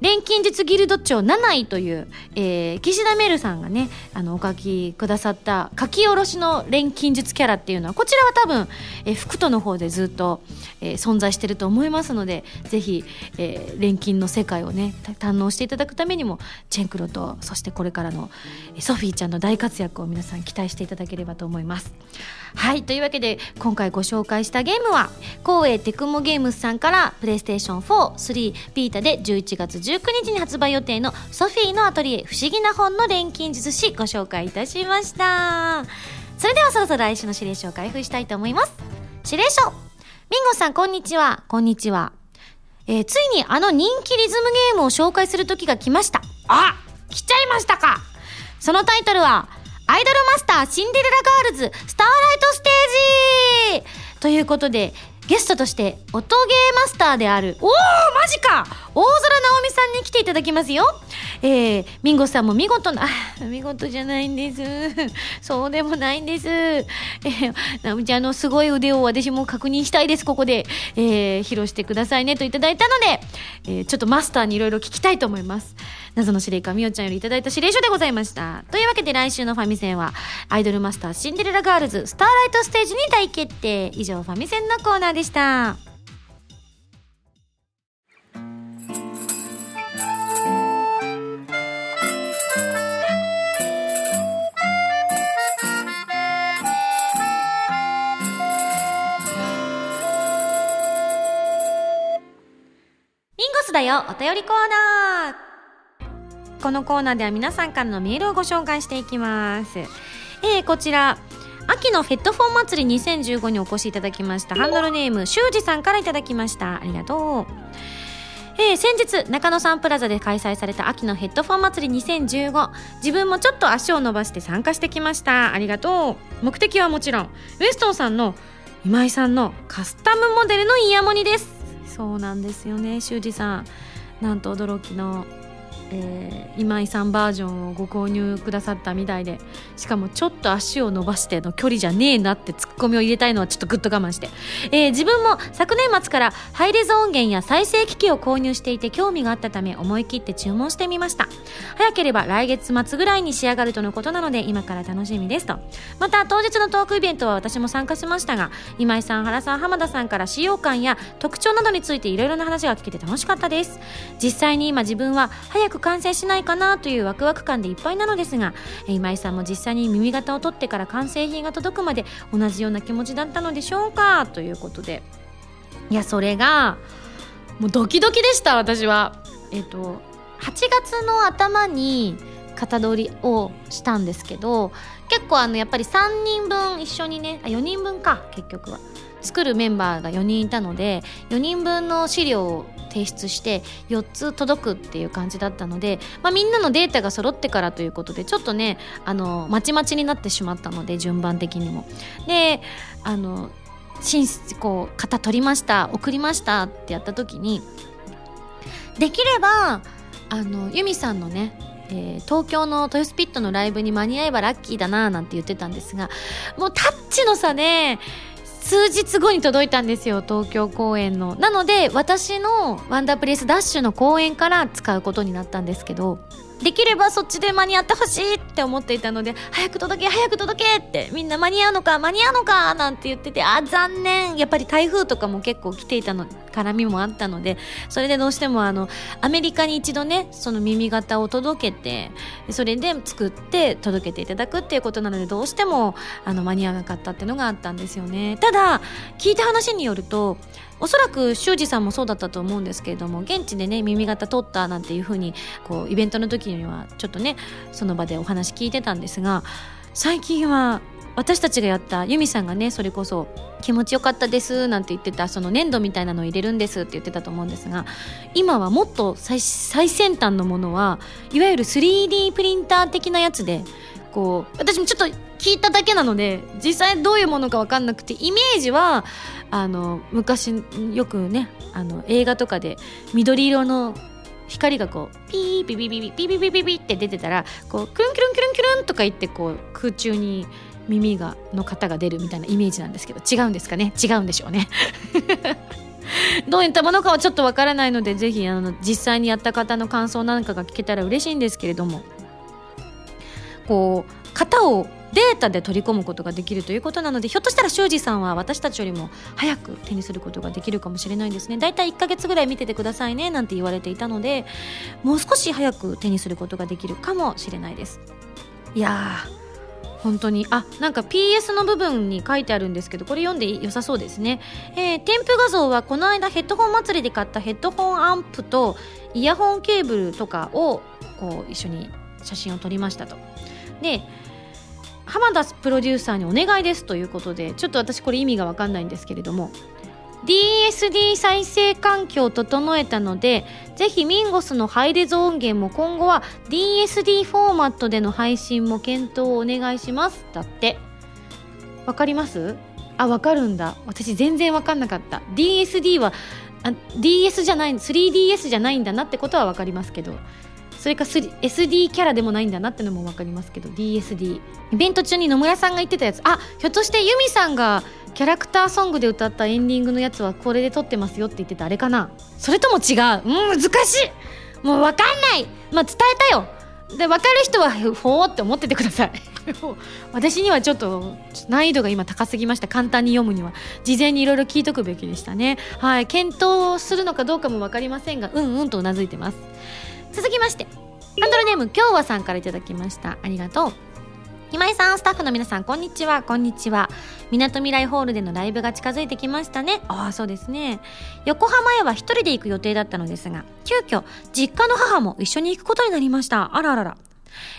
[0.00, 2.06] 錬金術ギルド長7位という、
[2.36, 8.68] えー、岸田メルさんがねあのお書きくださった書き下ろしの錬金術キャラっていうのはこちらは多分、
[9.04, 10.40] えー、福斗の方でずっと、
[10.80, 13.04] えー、存在してると思いますのでぜひ、
[13.38, 16.38] えー、錬金の世界をね堪能していただくためにも
[16.70, 18.30] チェンクロとそしてこれからの
[18.78, 21.92] ソフィーちゃんの大活躍を皆さん期待していただければと思います。
[22.54, 25.10] はいというわけで今回ご紹介したゲームは
[25.44, 35.84] 光栄テクモゲームスさんからプレイステーション43ビータで11月19日に発売予定のソフィーのアトリエ不思議な本の錬金術師ご紹介いたしました。
[36.38, 38.72] それではそろそろ来週の指令書を開封したいと思います。
[39.24, 39.70] 指令書
[40.30, 41.42] ミンゴさんこんにちは。
[41.48, 42.12] こんにちは。
[42.86, 46.22] えー、ついにあの人気リズムゲームを紹介する時が来ました。
[46.46, 46.76] あ
[47.10, 47.98] 来ちゃいましたか。
[48.60, 49.48] そのタイトルは
[49.90, 54.92] アイドルマスターシンデレラガールズスターライトステージということで、
[55.28, 60.84] ゲストとして音ゲーマスターである、おおマジか大空直美さんに来ていただきますよ。
[61.42, 63.06] えー、ミンゴさんも見事な、
[63.40, 65.10] 見事じゃないんです。
[65.40, 66.48] そうでもないんです。
[66.48, 70.66] えー、直美ちゃんのすごい腕を私も確認したいです、ここで。
[70.96, 73.20] えー、披露してくださいねといただいたので、
[73.66, 75.76] えー、ちょっとマスターにいろいろ聞きたいと思います。
[76.18, 78.64] 謎の司令官みおちゃんよりいただいた指令書でございました。
[78.72, 80.12] というわけで来週のファミセンは、
[80.48, 83.92] アイドルマスターシンデレラガールズスターライトステージに大決定。
[83.94, 85.76] 以上、ファミセンのコーナーでした。
[103.36, 105.47] ミンゴスだよお便りコーナー
[106.62, 109.78] このコーナーでは皆さんからのメールをご紹介していきます。
[109.78, 111.18] えー、こちら、
[111.66, 114.54] 秋のフェットフォン祭り2015にお越しいただきました。
[114.54, 116.80] ハンドルネーム修二さんからいただきました。
[116.80, 117.52] ありがとう。
[118.60, 125.52] えー、先日中野サンプラザで開催された秋のヘッドフォン祭り2015自分もちょっと足を伸ばして参加してきました。
[125.52, 126.44] ありがとう。
[126.44, 128.34] 目的はもちろんウエストンさんの
[128.84, 131.48] 今井さんのカスタムモデルのイヤモニです。
[131.86, 133.66] そうなんですよね修二さん。
[134.20, 135.24] なんと驚きの
[135.90, 139.38] えー、今井さんバージョンをご購入くださったみたいで
[139.76, 144.28] しかもちょっと足を伸ばしての距離じゃねえなってツッコミを入れたいのはちょっとグッと我慢して、
[144.70, 151.28] えー、自分も昨年末からハイレゾ音源や再生機器を購入していて興味があったため思い切って注文してみました。
[151.76, 155.58] 早ければ来月末ぐらいに仕上がるとのことなので今から楽しみですと。
[155.98, 163.80] また当日のトークイベントは私も参加しましたが今井さん原さん浜田さんから使用感や特徴などについていろいろな話が聞けて楽しかったです。
[164.22, 168.54] 実際に今自分は早く完成しないかなというワクワク感でいっぱいなのですが
[168.86, 175.02] 今井さんも実際に耳型を取ってから完成品が届くまで同じような気持ちだったのでしょうかということで。
[175.90, 176.76] いやそれが
[177.58, 179.16] もうドキドキでした私は。
[179.50, 180.02] えっ、と
[180.40, 182.18] 8月の頭に
[182.54, 184.72] 型取りをしたんですけど
[185.08, 188.78] 結構あのやっぱり3人分一緒にねあ4人分か結局は。
[189.20, 192.66] 作るメンバーが4人いたので4人分の資料を
[192.98, 201.86] 提出して4つ届くっていう感じだったので、まあ、みんなのデータが揃ってからということでちょっとねあのまちまちになってしまったので順番的にも。
[202.26, 202.60] で
[203.04, 203.50] あの
[203.98, 207.60] 寝室こう型取りました送りましたってやった時に
[208.96, 209.80] できれば
[210.30, 211.58] あのユミさんのね
[211.90, 216.10] えー、東京の豊洲ピットのライブに間に合えばラッキーだななんて言ってたんですが
[216.58, 217.98] もうタッチの差ね
[218.68, 221.34] 数日後に届いたんですよ東京公演の。
[221.36, 226.18] なので私のワンダープレイスダッシュの公演から使うことになったんですけど。
[226.62, 234.36] できればそっちで間に合ってほしいって思っていたので早く届け早く届けってみんな間に合うのか間に合うのかなんて言っててあ残念。
[234.36, 237.56] やっぱり台風とかも結構来ていたの絡みもあったので
[237.88, 238.88] それでどうしてもあの
[239.20, 242.10] アメリカに一度ねその耳型を届けて
[242.50, 245.94] それで作って届けていただくっていうことなのでどうしても
[246.24, 248.36] あの間に合わなかったっていうのがあったんですよね。
[248.40, 248.80] ただ
[249.18, 250.36] 聞いた話によると
[250.80, 257.36] おそらく修二さんもそうだったと思うんですけれども現地でね耳型取ったなんていうふうにこうイベントの時にはちょっとね
[257.72, 259.42] その場でお話聞いてたんですが
[259.94, 260.80] 最近は
[261.16, 263.26] 私たちがやったユミさんがねそれこそ
[263.60, 267.86] 気持ちよかったですなんて言ってたその粘土みたいなのを入れるんですって言ってたと思うんですが
[268.34, 271.00] 今はもっと最先端のものは
[271.32, 273.64] いわゆる 3D プリンター的なやつで
[274.12, 279.04] こう私もちょっと聞いただけなので実際どういうものか分かんなくてイメージは
[279.50, 282.76] あの昔よくねあの映画とかで
[283.14, 283.94] 緑色の
[284.48, 290.46] 光がこうピーピピピピピピピピピって出てたらこうクルンキュルンキュルンキュルンとか言ってこう空中に
[290.88, 293.92] 耳がの方が出るみたいなイメージなんですけど違うんですかね？
[294.02, 294.68] 違うんでしょうね。
[296.48, 302.02] どういったものかはちょっとわからないのでぜひあの実際にやった方の感想なんかが聞けたら嬉しいんですけれども。
[303.68, 311.58] こう型をデータで取り込むことができるということなのでひょっとしたら修二さんは私たちよりも早く手にすることができるかもしれないですね。
[311.58, 314.44] だいたい1ヶ月ぐらい見ててくださいねなんて言われていたので
[315.02, 318.00] もう少し早く手にすることができるかもしれないです。
[318.74, 319.38] いやー
[319.98, 320.46] 本当に。
[320.50, 324.40] あなんか PS の部分に書いてあるんですけどこれ読んで良さそうですね、
[324.76, 328.76] えー、添付画像はこの間ヘッドホン祭りで買ったヘッドホンアンプと
[329.14, 330.82] イヤホンケーブルとかを
[331.18, 331.90] こう一緒に
[332.22, 333.16] 写真を撮りましたと。
[333.82, 334.02] で
[335.08, 339.50] 浜田プロデューサーにお願いですということでちょっと私これ意味が分かんないんですけれども
[340.26, 350.26] DSD 再生環境を整えたのでぜひミンゴスのハイレゾ音源も今後は DSD フォーマットでの配信も検討をお願いします。
[350.32, 350.76] だって。
[351.86, 352.56] わかります？
[352.96, 353.76] あわかるんだ。
[353.86, 355.22] 私全然わかんなかった。
[355.36, 356.12] DSD は
[356.64, 360.14] あ DS じゃない 3DS じゃないんだなってことは分かりますけど。
[360.78, 364.40] それか SD キャラでもないんだなってのも分かりますけど DSD
[364.72, 366.20] イベント中に野村さんが言ってたやつ。
[366.24, 367.82] あひょっとしてユミさんが
[368.14, 372.10] キャラクターソングで歌ったエンディングのやつはこれで撮ってますよって言ってたあれかな。
[372.38, 373.22] それとも違う。
[373.24, 373.66] うん難し
[374.64, 374.66] い。
[374.66, 375.46] もう分かんない。
[375.72, 376.46] まあ伝えたよ。
[376.96, 379.12] で分かる人はほーって思っててください。
[380.12, 381.16] 私にはちょっと
[381.48, 382.68] 難易度が今高すぎました。
[382.68, 383.52] 簡単に読むには。
[383.84, 385.58] 事前にいろいろ聞いとくべきでしたね。
[385.80, 386.06] はい。
[386.06, 389.36] 検討するのかどうかも分かりませんがうんうんとうなずいてます。
[390.48, 390.66] まして
[391.20, 393.18] ハンドルネーム今日はさんから頂きました。
[393.22, 393.72] ありがとう。
[394.50, 396.22] 今井さんスタッフの皆さんこんにちは。
[396.22, 396.88] こんにちは。
[397.30, 399.82] みなとみらいホールでのライブが近づいてきましたね。
[399.88, 400.80] ああそうですね。
[401.26, 406.56] 横浜へは一人で行く予定だったのですが急遽実家の母も一緒に行くことになりました。
[406.56, 406.96] あらあらら。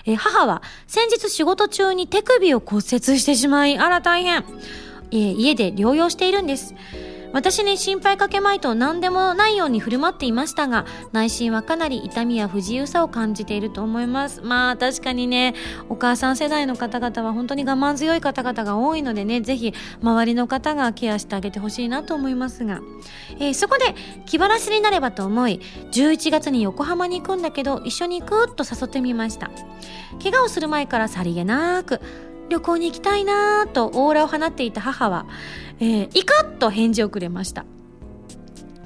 [0.05, 4.43] え母は先日仕事中に手首を骨折してしまいあら大変、
[5.11, 6.73] え家で療養しているんです。
[7.31, 14.41] 私に心配かけまいと何でもないように振る舞っていましたが内心はかなり痛みや不自由さを感じていると思います。
[14.41, 15.53] まあ確かにね
[15.89, 22.81] お母さん世代の方々は本当に我慢強い方々が多いのでねぜひ周りの方がケアしてあげてほしいなと思いますが、
[23.39, 25.59] えー、そこで気晴らしになればと思い
[25.91, 29.51] 11月に横浜に行くんだけど一緒に行くと誘ってみました。
[30.21, 32.01] 怪我をする前からさりげなく
[32.49, 35.25] 旅行に行きたいなとオーラを放っていた母は、
[35.79, 37.65] えー、イカッと返事をくれました。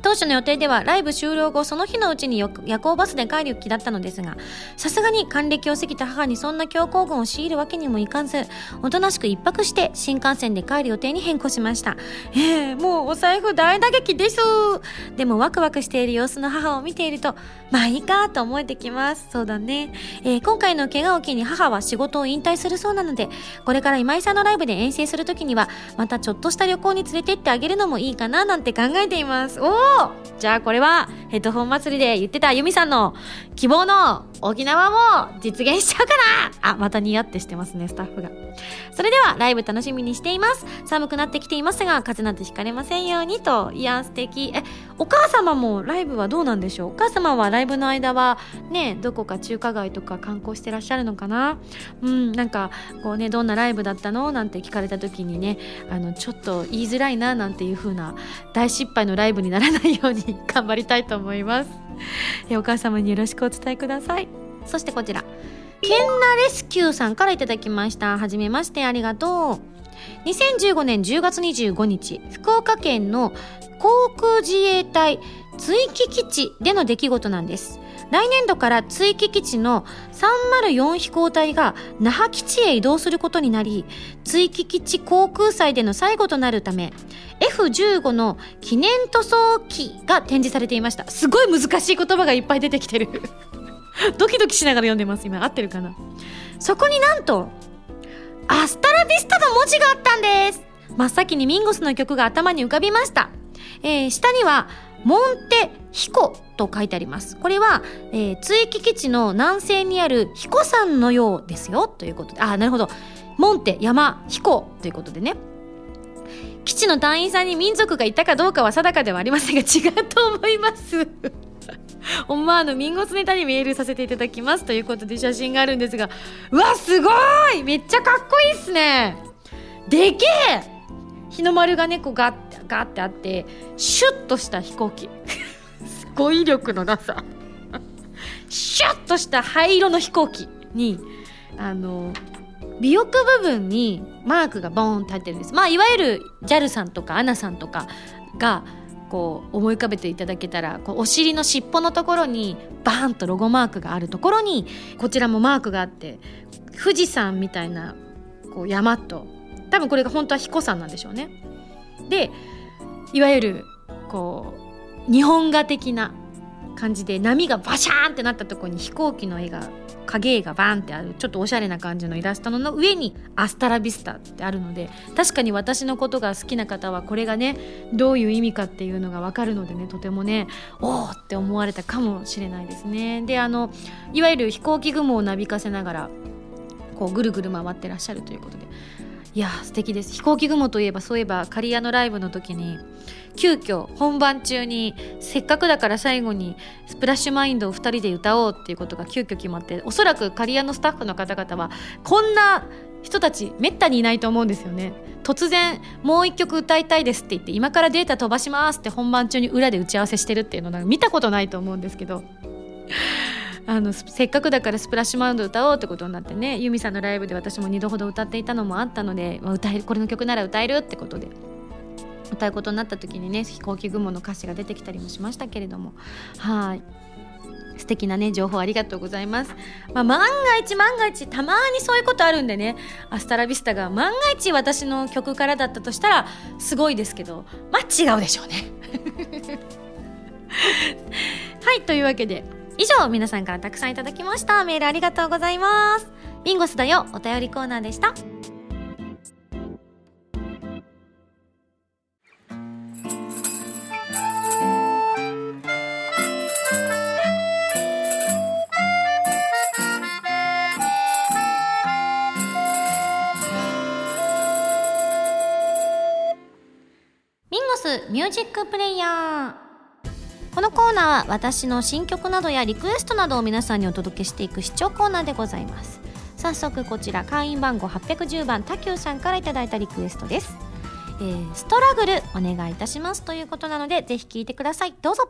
[0.04, 4.38] 当初の予定ではライブ終了後その日のうちに夜行バスで帰る気だったのですが
[4.76, 8.44] さすがに還暦を過ぎた母にそんな強行軍を強いるわけにもいかず
[8.82, 11.96] おとなしく一泊して新幹線で帰る予定に変更しました。
[12.34, 14.38] えー、もうお財布大打撃です。
[15.16, 17.36] でもワクワクしている様子の母を見ていると
[17.72, 19.30] まあいいかと思えてきます。
[19.32, 19.94] そうだね、
[20.24, 23.30] えー、今回の怪我を機に母は仕事を引退するそうなので
[23.64, 29.62] これから今井さんのライブで遠征する時にはまたちょっとした旅行に連れてってあげるのもいいかななんて考えています。
[29.62, 29.93] おお
[30.40, 33.14] じゃあこれはヘッドホン祭りで言ってたユミさんの
[33.56, 38.30] 希望の沖縄も実現しちゃうかなあ、またニヤってしてますね、スタッフが。
[38.92, 40.66] それでは、ライブ楽しみにしています。
[40.86, 43.72] 寒くなってきていますが、風邪なんてひかれませんようにと。
[43.74, 44.52] いや、素敵。
[44.54, 44.64] え、
[44.98, 46.90] お母様もライブはどうなんでしょう？
[46.90, 48.38] お母様はライブの間は、
[48.72, 51.58] ね、どこか中華街とか観光してらっしゃるのかな？
[52.02, 52.72] うん、なんか、
[53.04, 54.32] こうね、どんなライブだったの？
[54.32, 55.58] なんて聞かれた時にね、
[55.90, 58.16] あの、ちょっと言いづらいな、なんていう風な
[58.54, 61.70] 大失敗のライブにならないように 頑張りたいと思います。
[62.52, 64.28] お母様によろしくお伝えください。
[64.66, 65.24] そしてこちら。
[65.82, 68.18] ケンナレスキューさんからいただきました。
[68.18, 69.73] はじめまして、ありがとう。
[70.26, 73.34] 2015年10月25日、福岡県の
[73.80, 75.20] 航空自衛隊
[75.58, 77.80] 追記基地での出来事なんです。
[78.12, 83.86] 来年度から追記基地の304飛行隊が那覇基地へ移動することになり、
[84.24, 86.94] 追記基地航空祭での最後となるため、
[87.40, 91.10] F15 の記念塗装機が展示されていました。
[91.10, 93.10] すごい難しい言葉がいっぱい出てきてる
[94.18, 95.96] ドキドキしながら読んでます今合ってるかな？
[96.60, 97.50] そこになんと
[98.48, 100.62] アスタラビスタの文字があったんです。
[100.98, 103.30] 真っ先にミンゴスの曲が頭に浮かびました、
[103.82, 104.68] えー、下には
[105.04, 107.36] モンテヒコと書いてあります。
[107.38, 107.82] これは、
[108.12, 111.88] えー、追記基地の南西にあるヒコ山のようですよ。
[111.88, 112.90] ということであなるほど。
[113.38, 115.36] モンテ山ヒコということでね。
[116.66, 121.08] 基地の隊員さんに民族がいたかどうかは定かではありませんが違うと思います。
[122.28, 124.66] 思わぬミンゴスネタにメールさせていただきます。
[124.66, 126.10] ということで写真があるんですが
[126.52, 127.10] うわすご
[127.56, 127.64] い！
[127.64, 129.18] めっちゃかっこいいっすね。
[129.88, 130.64] でけえ！
[131.30, 133.46] 日の丸がねこうガッてガッてあって
[133.78, 135.10] シュッとした飛行機。
[135.86, 137.24] すごい威力のなさ。
[138.50, 141.00] シュッとした灰色の飛行機に
[141.58, 142.14] あの
[142.80, 145.54] 尾翼部分にマークがボーンって入ってるんです。
[145.54, 147.88] まあいわゆる JAL さんとか ANA さんとか
[148.38, 148.64] が
[149.14, 154.66] こう思い浮かべていただけたらこうお尻の尻尾のところにバーンとロゴマークがあるところに
[154.98, 156.18] こちらもマークがあって
[156.84, 157.94] 富士山みたいな
[158.56, 159.28] こう山と
[159.70, 161.30] 多分これが本当は彦山なんでしょうね。
[162.10, 162.32] で
[163.14, 163.66] いわゆる
[164.10, 164.56] こ
[165.08, 166.12] う日本画的な
[166.76, 169.70] 感じで波がバシャーンってなったとこに飛行機の絵が
[170.06, 177.58] 影絵がバーンってあるちょっとおしゃれな感じのイラストの上に「アスタラビスタ」ってあるので確かに私のことが好きな方はこれがね
[177.94, 180.48] どういう意味かっていうのが分かるのでねとてもね
[180.82, 183.22] おおって思われたかもしれないですね。
[183.22, 183.72] であの
[184.14, 186.10] いわゆる飛行機雲をなびかせながら
[186.96, 188.66] こうぐるぐる回ってらっしゃるということで
[189.36, 192.78] いや素敵です飛行機雲といえばそういえば刈谷のライブの時に
[193.36, 196.56] 急遽本番中にせっかくだから最後に
[196.88, 201.72] スプラッシュマインドを2人で歌おうっていうことが急遽決まっておそらく刈谷のスタッフの方々は
[202.04, 202.66] こんな
[203.02, 204.94] 人たちめったにいないと思うんですよね。
[205.24, 212.24] 突然もう一曲歌いたいですって言って今からデータ飛ばしますって本番中に裏で打ち合わせしてるっていうのは見たことないと思うんですけど。
[213.66, 221.30] あのせっかくだからスプラッシュマウンド歌おうってことになってねユミさんのライブで私も2度ほど歌っていたのもあったので、まあ、歌えるこれの曲なら歌えるってことで。
[222.34, 225.94] 歌うことになった時にね飛行機雲の歌詞が出てきたりもしましたけれども。
[226.38, 226.84] はい。
[227.78, 229.56] 素敵なね情報ありがとうございます、
[229.94, 232.76] まあ、万が一万が一たまにそういうことあるんでね。
[233.10, 236.28] アスタラビスタが万が一私の曲からだったとしたら
[236.60, 238.66] すごいですけどまあ違うでしょうね。
[241.66, 242.44] はいというわけで
[242.78, 244.64] 以上皆さんからたくさんいただきました。
[244.64, 246.08] メールありがとうございます。
[246.44, 247.06] ビンゴスだよ。
[247.14, 248.14] お便りコーナーでした。
[267.94, 276.02] スミュージックプレイヤーこのコーナーは私の新曲などやリクエストなどを皆さんにお届けしていく視聴コーナーでございます。
[276.36, 280.58] 早速こちら会員番号810番タキューさんからいただいたリクエストです。
[281.22, 284.96] えー、ストラグルお願いいたしますということなのでぜひ聴いてください。
[285.04, 285.30] どうぞ。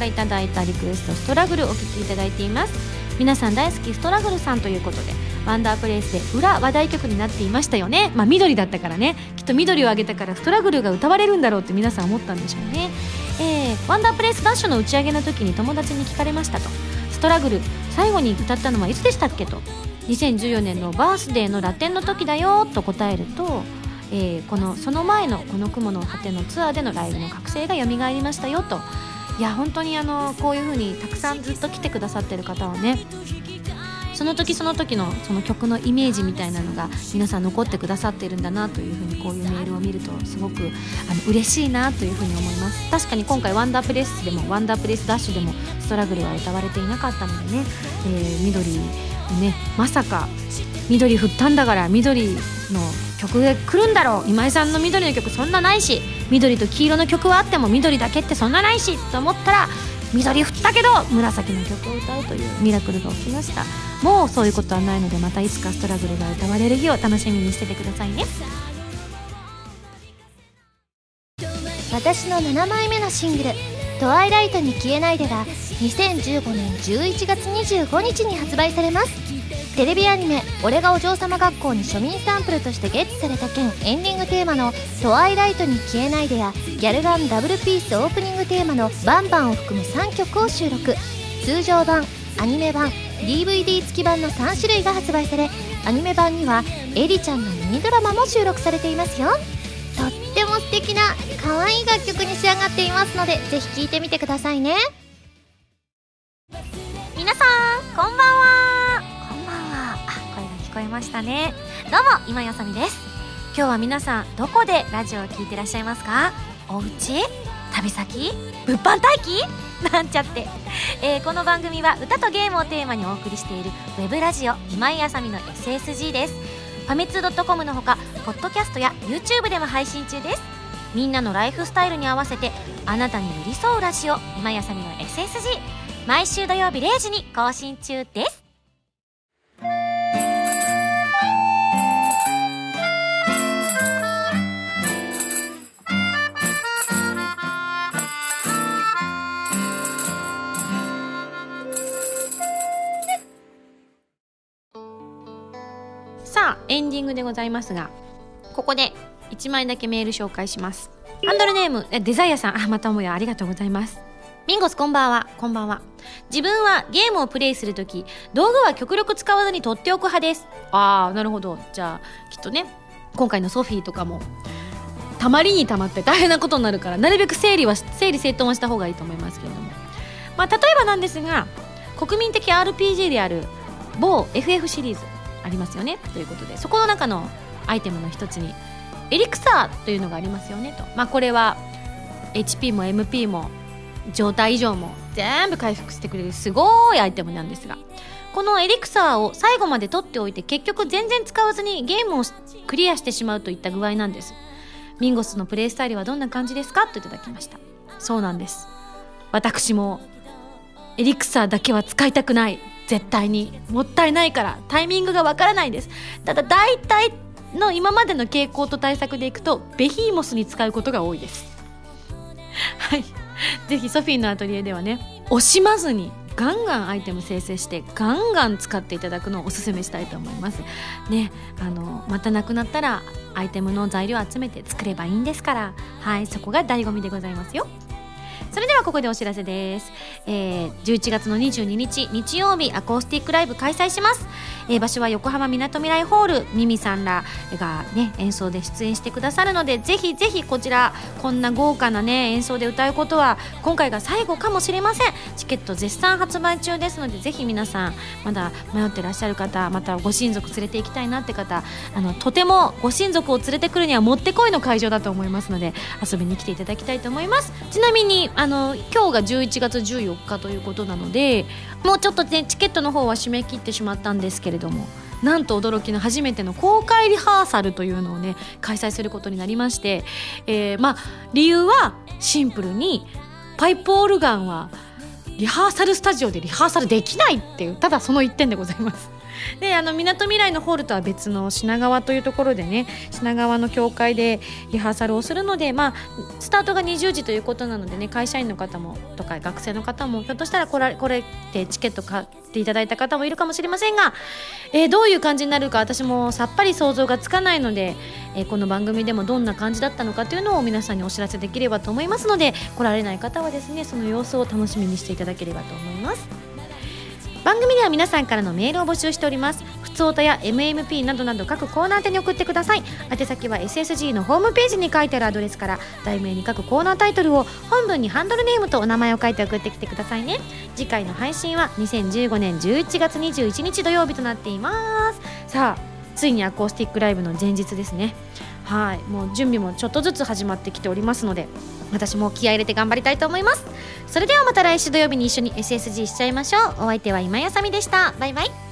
[0.00, 2.72] からいただいたリクエスト「ストラグル」お聴きいただいています。
[3.18, 5.12] 皆さん大好きストラグルさんということで
[5.44, 8.10] ワンダープレイスで裏話題曲になっていましたよね。
[8.14, 9.14] まあ緑だったからね。
[9.36, 12.88] きっと緑をあげたからストラグルが歌われるんだろうって皆さん思ったんでしょうね。
[13.40, 16.70] えー、ワンダープレイスダッシュの打ち上げの時に友達に聞かれましたと。
[17.10, 19.60] ストラグル最後に歌ったのはいつでしたっけと。
[20.08, 22.66] 2014年のバースデーのラテンの時だよ。
[22.72, 23.62] と答えると
[24.12, 28.80] えー、このその前のこの雲の果てのツアーでのライブの覚醒が蘇りましたよと。
[29.40, 32.98] いや本当にあのこういう風にたくさんずっと来てくださってる方はね
[34.12, 40.56] その時その時のその曲のイメージみたいなのが皆さん残ってくださってるんだなというふうにこういうメールを見るとすごく
[41.10, 42.90] あの嬉しいなというふうに思います。
[42.90, 47.64] 確かに今回ワンダープレスでもワンダープレスダッシュでもストラグルは歌われていなかったのでね、
[48.08, 48.78] えー、緑
[49.34, 50.28] ねまさか
[50.88, 52.38] 緑振ったんだから緑の
[53.20, 54.30] 曲が来るんだろう。
[54.30, 56.00] 今井さんの緑の曲そんなないし
[56.30, 59.68] 緑と黄色の曲はあっても緑だけってそんなないしと思ったら
[60.14, 63.64] 緑振ったけど紫の曲を歌うというミラクルが起きました。
[64.02, 68.24] もうそういうことはないのでまたいつかストラグルが歌われる日を楽しみにしててくださいね。
[71.92, 73.50] 私の7枚目のシングル
[74.00, 79.30] 「トワイライトに消えないで」が2015年11月25日に発売されます。
[79.76, 90.96] テレビアニメ「俺がお嬢様学校」に庶民サンプルとしてゲットされた件エンディングテーマの「トワイライトに消えないで」やギャルガンダブルピースオープニングテーマの「バンバン」を含む3曲を収録。
[91.44, 92.06] 通常版
[92.38, 92.90] アニメ版
[93.20, 95.50] DVD 付き版の3種類が発売され
[95.84, 99.30] アニメ版にはエリちゃんのミニドラマも収録されていますよ。
[100.40, 101.02] ても素敵な
[101.42, 104.74] 可愛い楽曲に仕上がっていますのでぜひ聴いてみてくださいね。
[107.14, 109.02] 皆さんこんばんは。
[109.28, 109.94] こんばんは。
[109.94, 111.52] あ声が聞こえましたね。
[111.90, 112.96] どうも今やさみです。
[113.54, 116.32] 今日は皆さんどこでラジオを聴いてらっしゃいますか？
[116.70, 117.22] お家？
[117.74, 118.32] 旅先？
[118.66, 119.92] 物販待機？
[119.92, 120.46] なんちゃって、
[121.02, 126.59] えー、この番組は歌とゲームをテーマにお送りしているウェブラジオ今井あさみの SSG です。
[126.90, 130.42] ファミツー .com のほかポッドキャストや YouTube でも配信中です。
[130.92, 132.50] みんなのライフスタイルに合わせて
[132.84, 134.16] あなたに寄り添うラジオ。
[134.36, 135.60] 今やさみの SSG
[136.08, 138.49] 毎週土曜日0時に更新中です。
[156.70, 157.90] エンディングでございますが
[158.54, 158.92] ここで
[159.32, 160.90] 1枚だけメール紹介します。
[161.24, 162.60] ハンドルネームデザイアさん。
[162.60, 164.00] あまたもやありがとうございます。
[164.46, 165.28] ミンゴスこんばんは。
[165.36, 165.82] こんばんは。
[166.30, 168.04] 自分はゲームをプレイするとき
[168.34, 170.46] 道具は極力使わずに取っておく派です。
[170.70, 171.58] ああなるほど。
[171.72, 172.66] じゃあきっとね
[173.16, 174.20] 今回のソフィーとかも
[175.18, 179.70] たまりにたまって 大変なことになるからなるべく整理は整理整頓はした方がいいと思いますけれども、
[180.36, 181.46] まあ、例えばなんですが
[181.98, 183.44] 国民的 RPG である
[183.98, 185.09] 某 FF シリーズ。
[185.44, 185.98] ありますよね。
[186.12, 187.28] ということでそこの中の
[187.66, 188.54] アイテムの一つに
[189.10, 191.56] エリクサーというのがありますよねと、まあ、これは
[192.34, 193.50] HP も MP も
[194.12, 197.76] 状態以上も全部回復してくれるすごいアイテムなんですが
[198.32, 202.22] このエリクサーを最後まで取っておいて結局全然使わずにゲームを
[202.66, 204.32] クリアしてしまうといった具合なんです。
[205.00, 206.86] ミンゴスのプレイスタイルはどんな感じですか？
[206.86, 207.58] といただきました。
[207.98, 208.68] そうなんです。
[209.32, 210.00] 私も
[210.96, 212.60] エリクサーだけは使いたくない。
[212.90, 215.88] 絶対にもったいないからタイミングがわからないです
[216.24, 217.12] ただ大体
[217.54, 221.46] の今までの傾向と対策でいくとベヒーモスに使うことが多いです。
[222.78, 223.04] はい。
[223.68, 230.62] ぜひソフィーのアトリエではね惜しまずにガンガンアイテム生成してガンガン使っていただくのをおすすめしたいと思います。
[231.08, 233.02] ねあのまたなくなったら
[233.34, 235.72] アイテムの材料を集めて作ればいいんですから。
[236.00, 237.66] はいそこが醍醐味でございますよ。
[238.52, 239.92] それではここでお知らせです、
[240.26, 244.26] えー、11月の22日日曜日アコースティックライブ開催します、
[244.68, 247.24] えー、場所は横浜みなとみらいホールミミさんら
[247.58, 250.92] がね演奏で出演してくださるのでぜひぜひこちら
[251.22, 255.12] こんな豪華なね演奏で歌うことは今回が最後かもしれません。
[255.36, 257.94] チケット絶賛発売中ですのでぜひ皆さん
[258.24, 261.62] まだ迷ってらっしゃる方またご親族連れて行きたいなって方
[261.94, 265.72] あのとてもご親族を連れてくるにはもってこいの会場だと思いますので
[266.04, 267.52] 遊びに来ていただきたいと思います。
[267.70, 271.44] ちなみにあの今日が11月14日ということなので
[271.84, 274.86] もうちょっとねチケットの方は締め切ってしまったんですけれども
[275.22, 280.04] なんと驚きの初めての公開リハーサルというのをね開催することになりまして、
[280.46, 280.96] えー、まあ
[281.34, 283.06] 理由はシンプルに
[283.58, 284.70] パイプオルガンは
[285.36, 289.19] リハーサルスタジオでリハーサルできないっていうただその一点でございます。
[289.60, 294.40] であのみなとみらいのホールとは別の品川というところでね品川の教会で
[294.72, 295.94] リハーサルをするので、まあ、
[296.40, 304.12] スタートが20時ということなのでね会社員の方もとか学生の方もひょっとしたらこれこれでチケット買っていただいた方もいるかもしれませんが、
[304.72, 307.94] えー、どういう感じになるか私もさっぱり想像がつかないので、
[308.34, 316.49] えー、この番組でもどんな感じだったのかというのを皆さんにお知らせできればと思いますので来られない方はですねその様子を楽しみにしていただければと思います。
[317.44, 319.64] 番組では皆さんからのメールを募集しております。
[319.82, 322.82] ふつおたや MMP などなど各コーナー宛に送ってください。
[323.10, 330.38] 宛先は SSG のホームページに書いてあるアドレスから題名に書くコーナータイトルを本文にハンドルネームとお名前を書いて送ってきてくださいね。
[330.76, 338.14] 次回の配信は2015年11月21日土曜日となっていますさあついにアコースティックライブの前日ですね
[338.70, 341.48] はいもう準備もちょっとずつ始まってきておりますので
[341.92, 343.64] 私も気合入れて頑張りたいと思います。
[344.06, 346.62] それではまた来週土曜日に一緒に SSG しちゃいましょう。
[346.78, 348.14] お相手は今やさみでした。
[348.20, 348.69] バイバイ。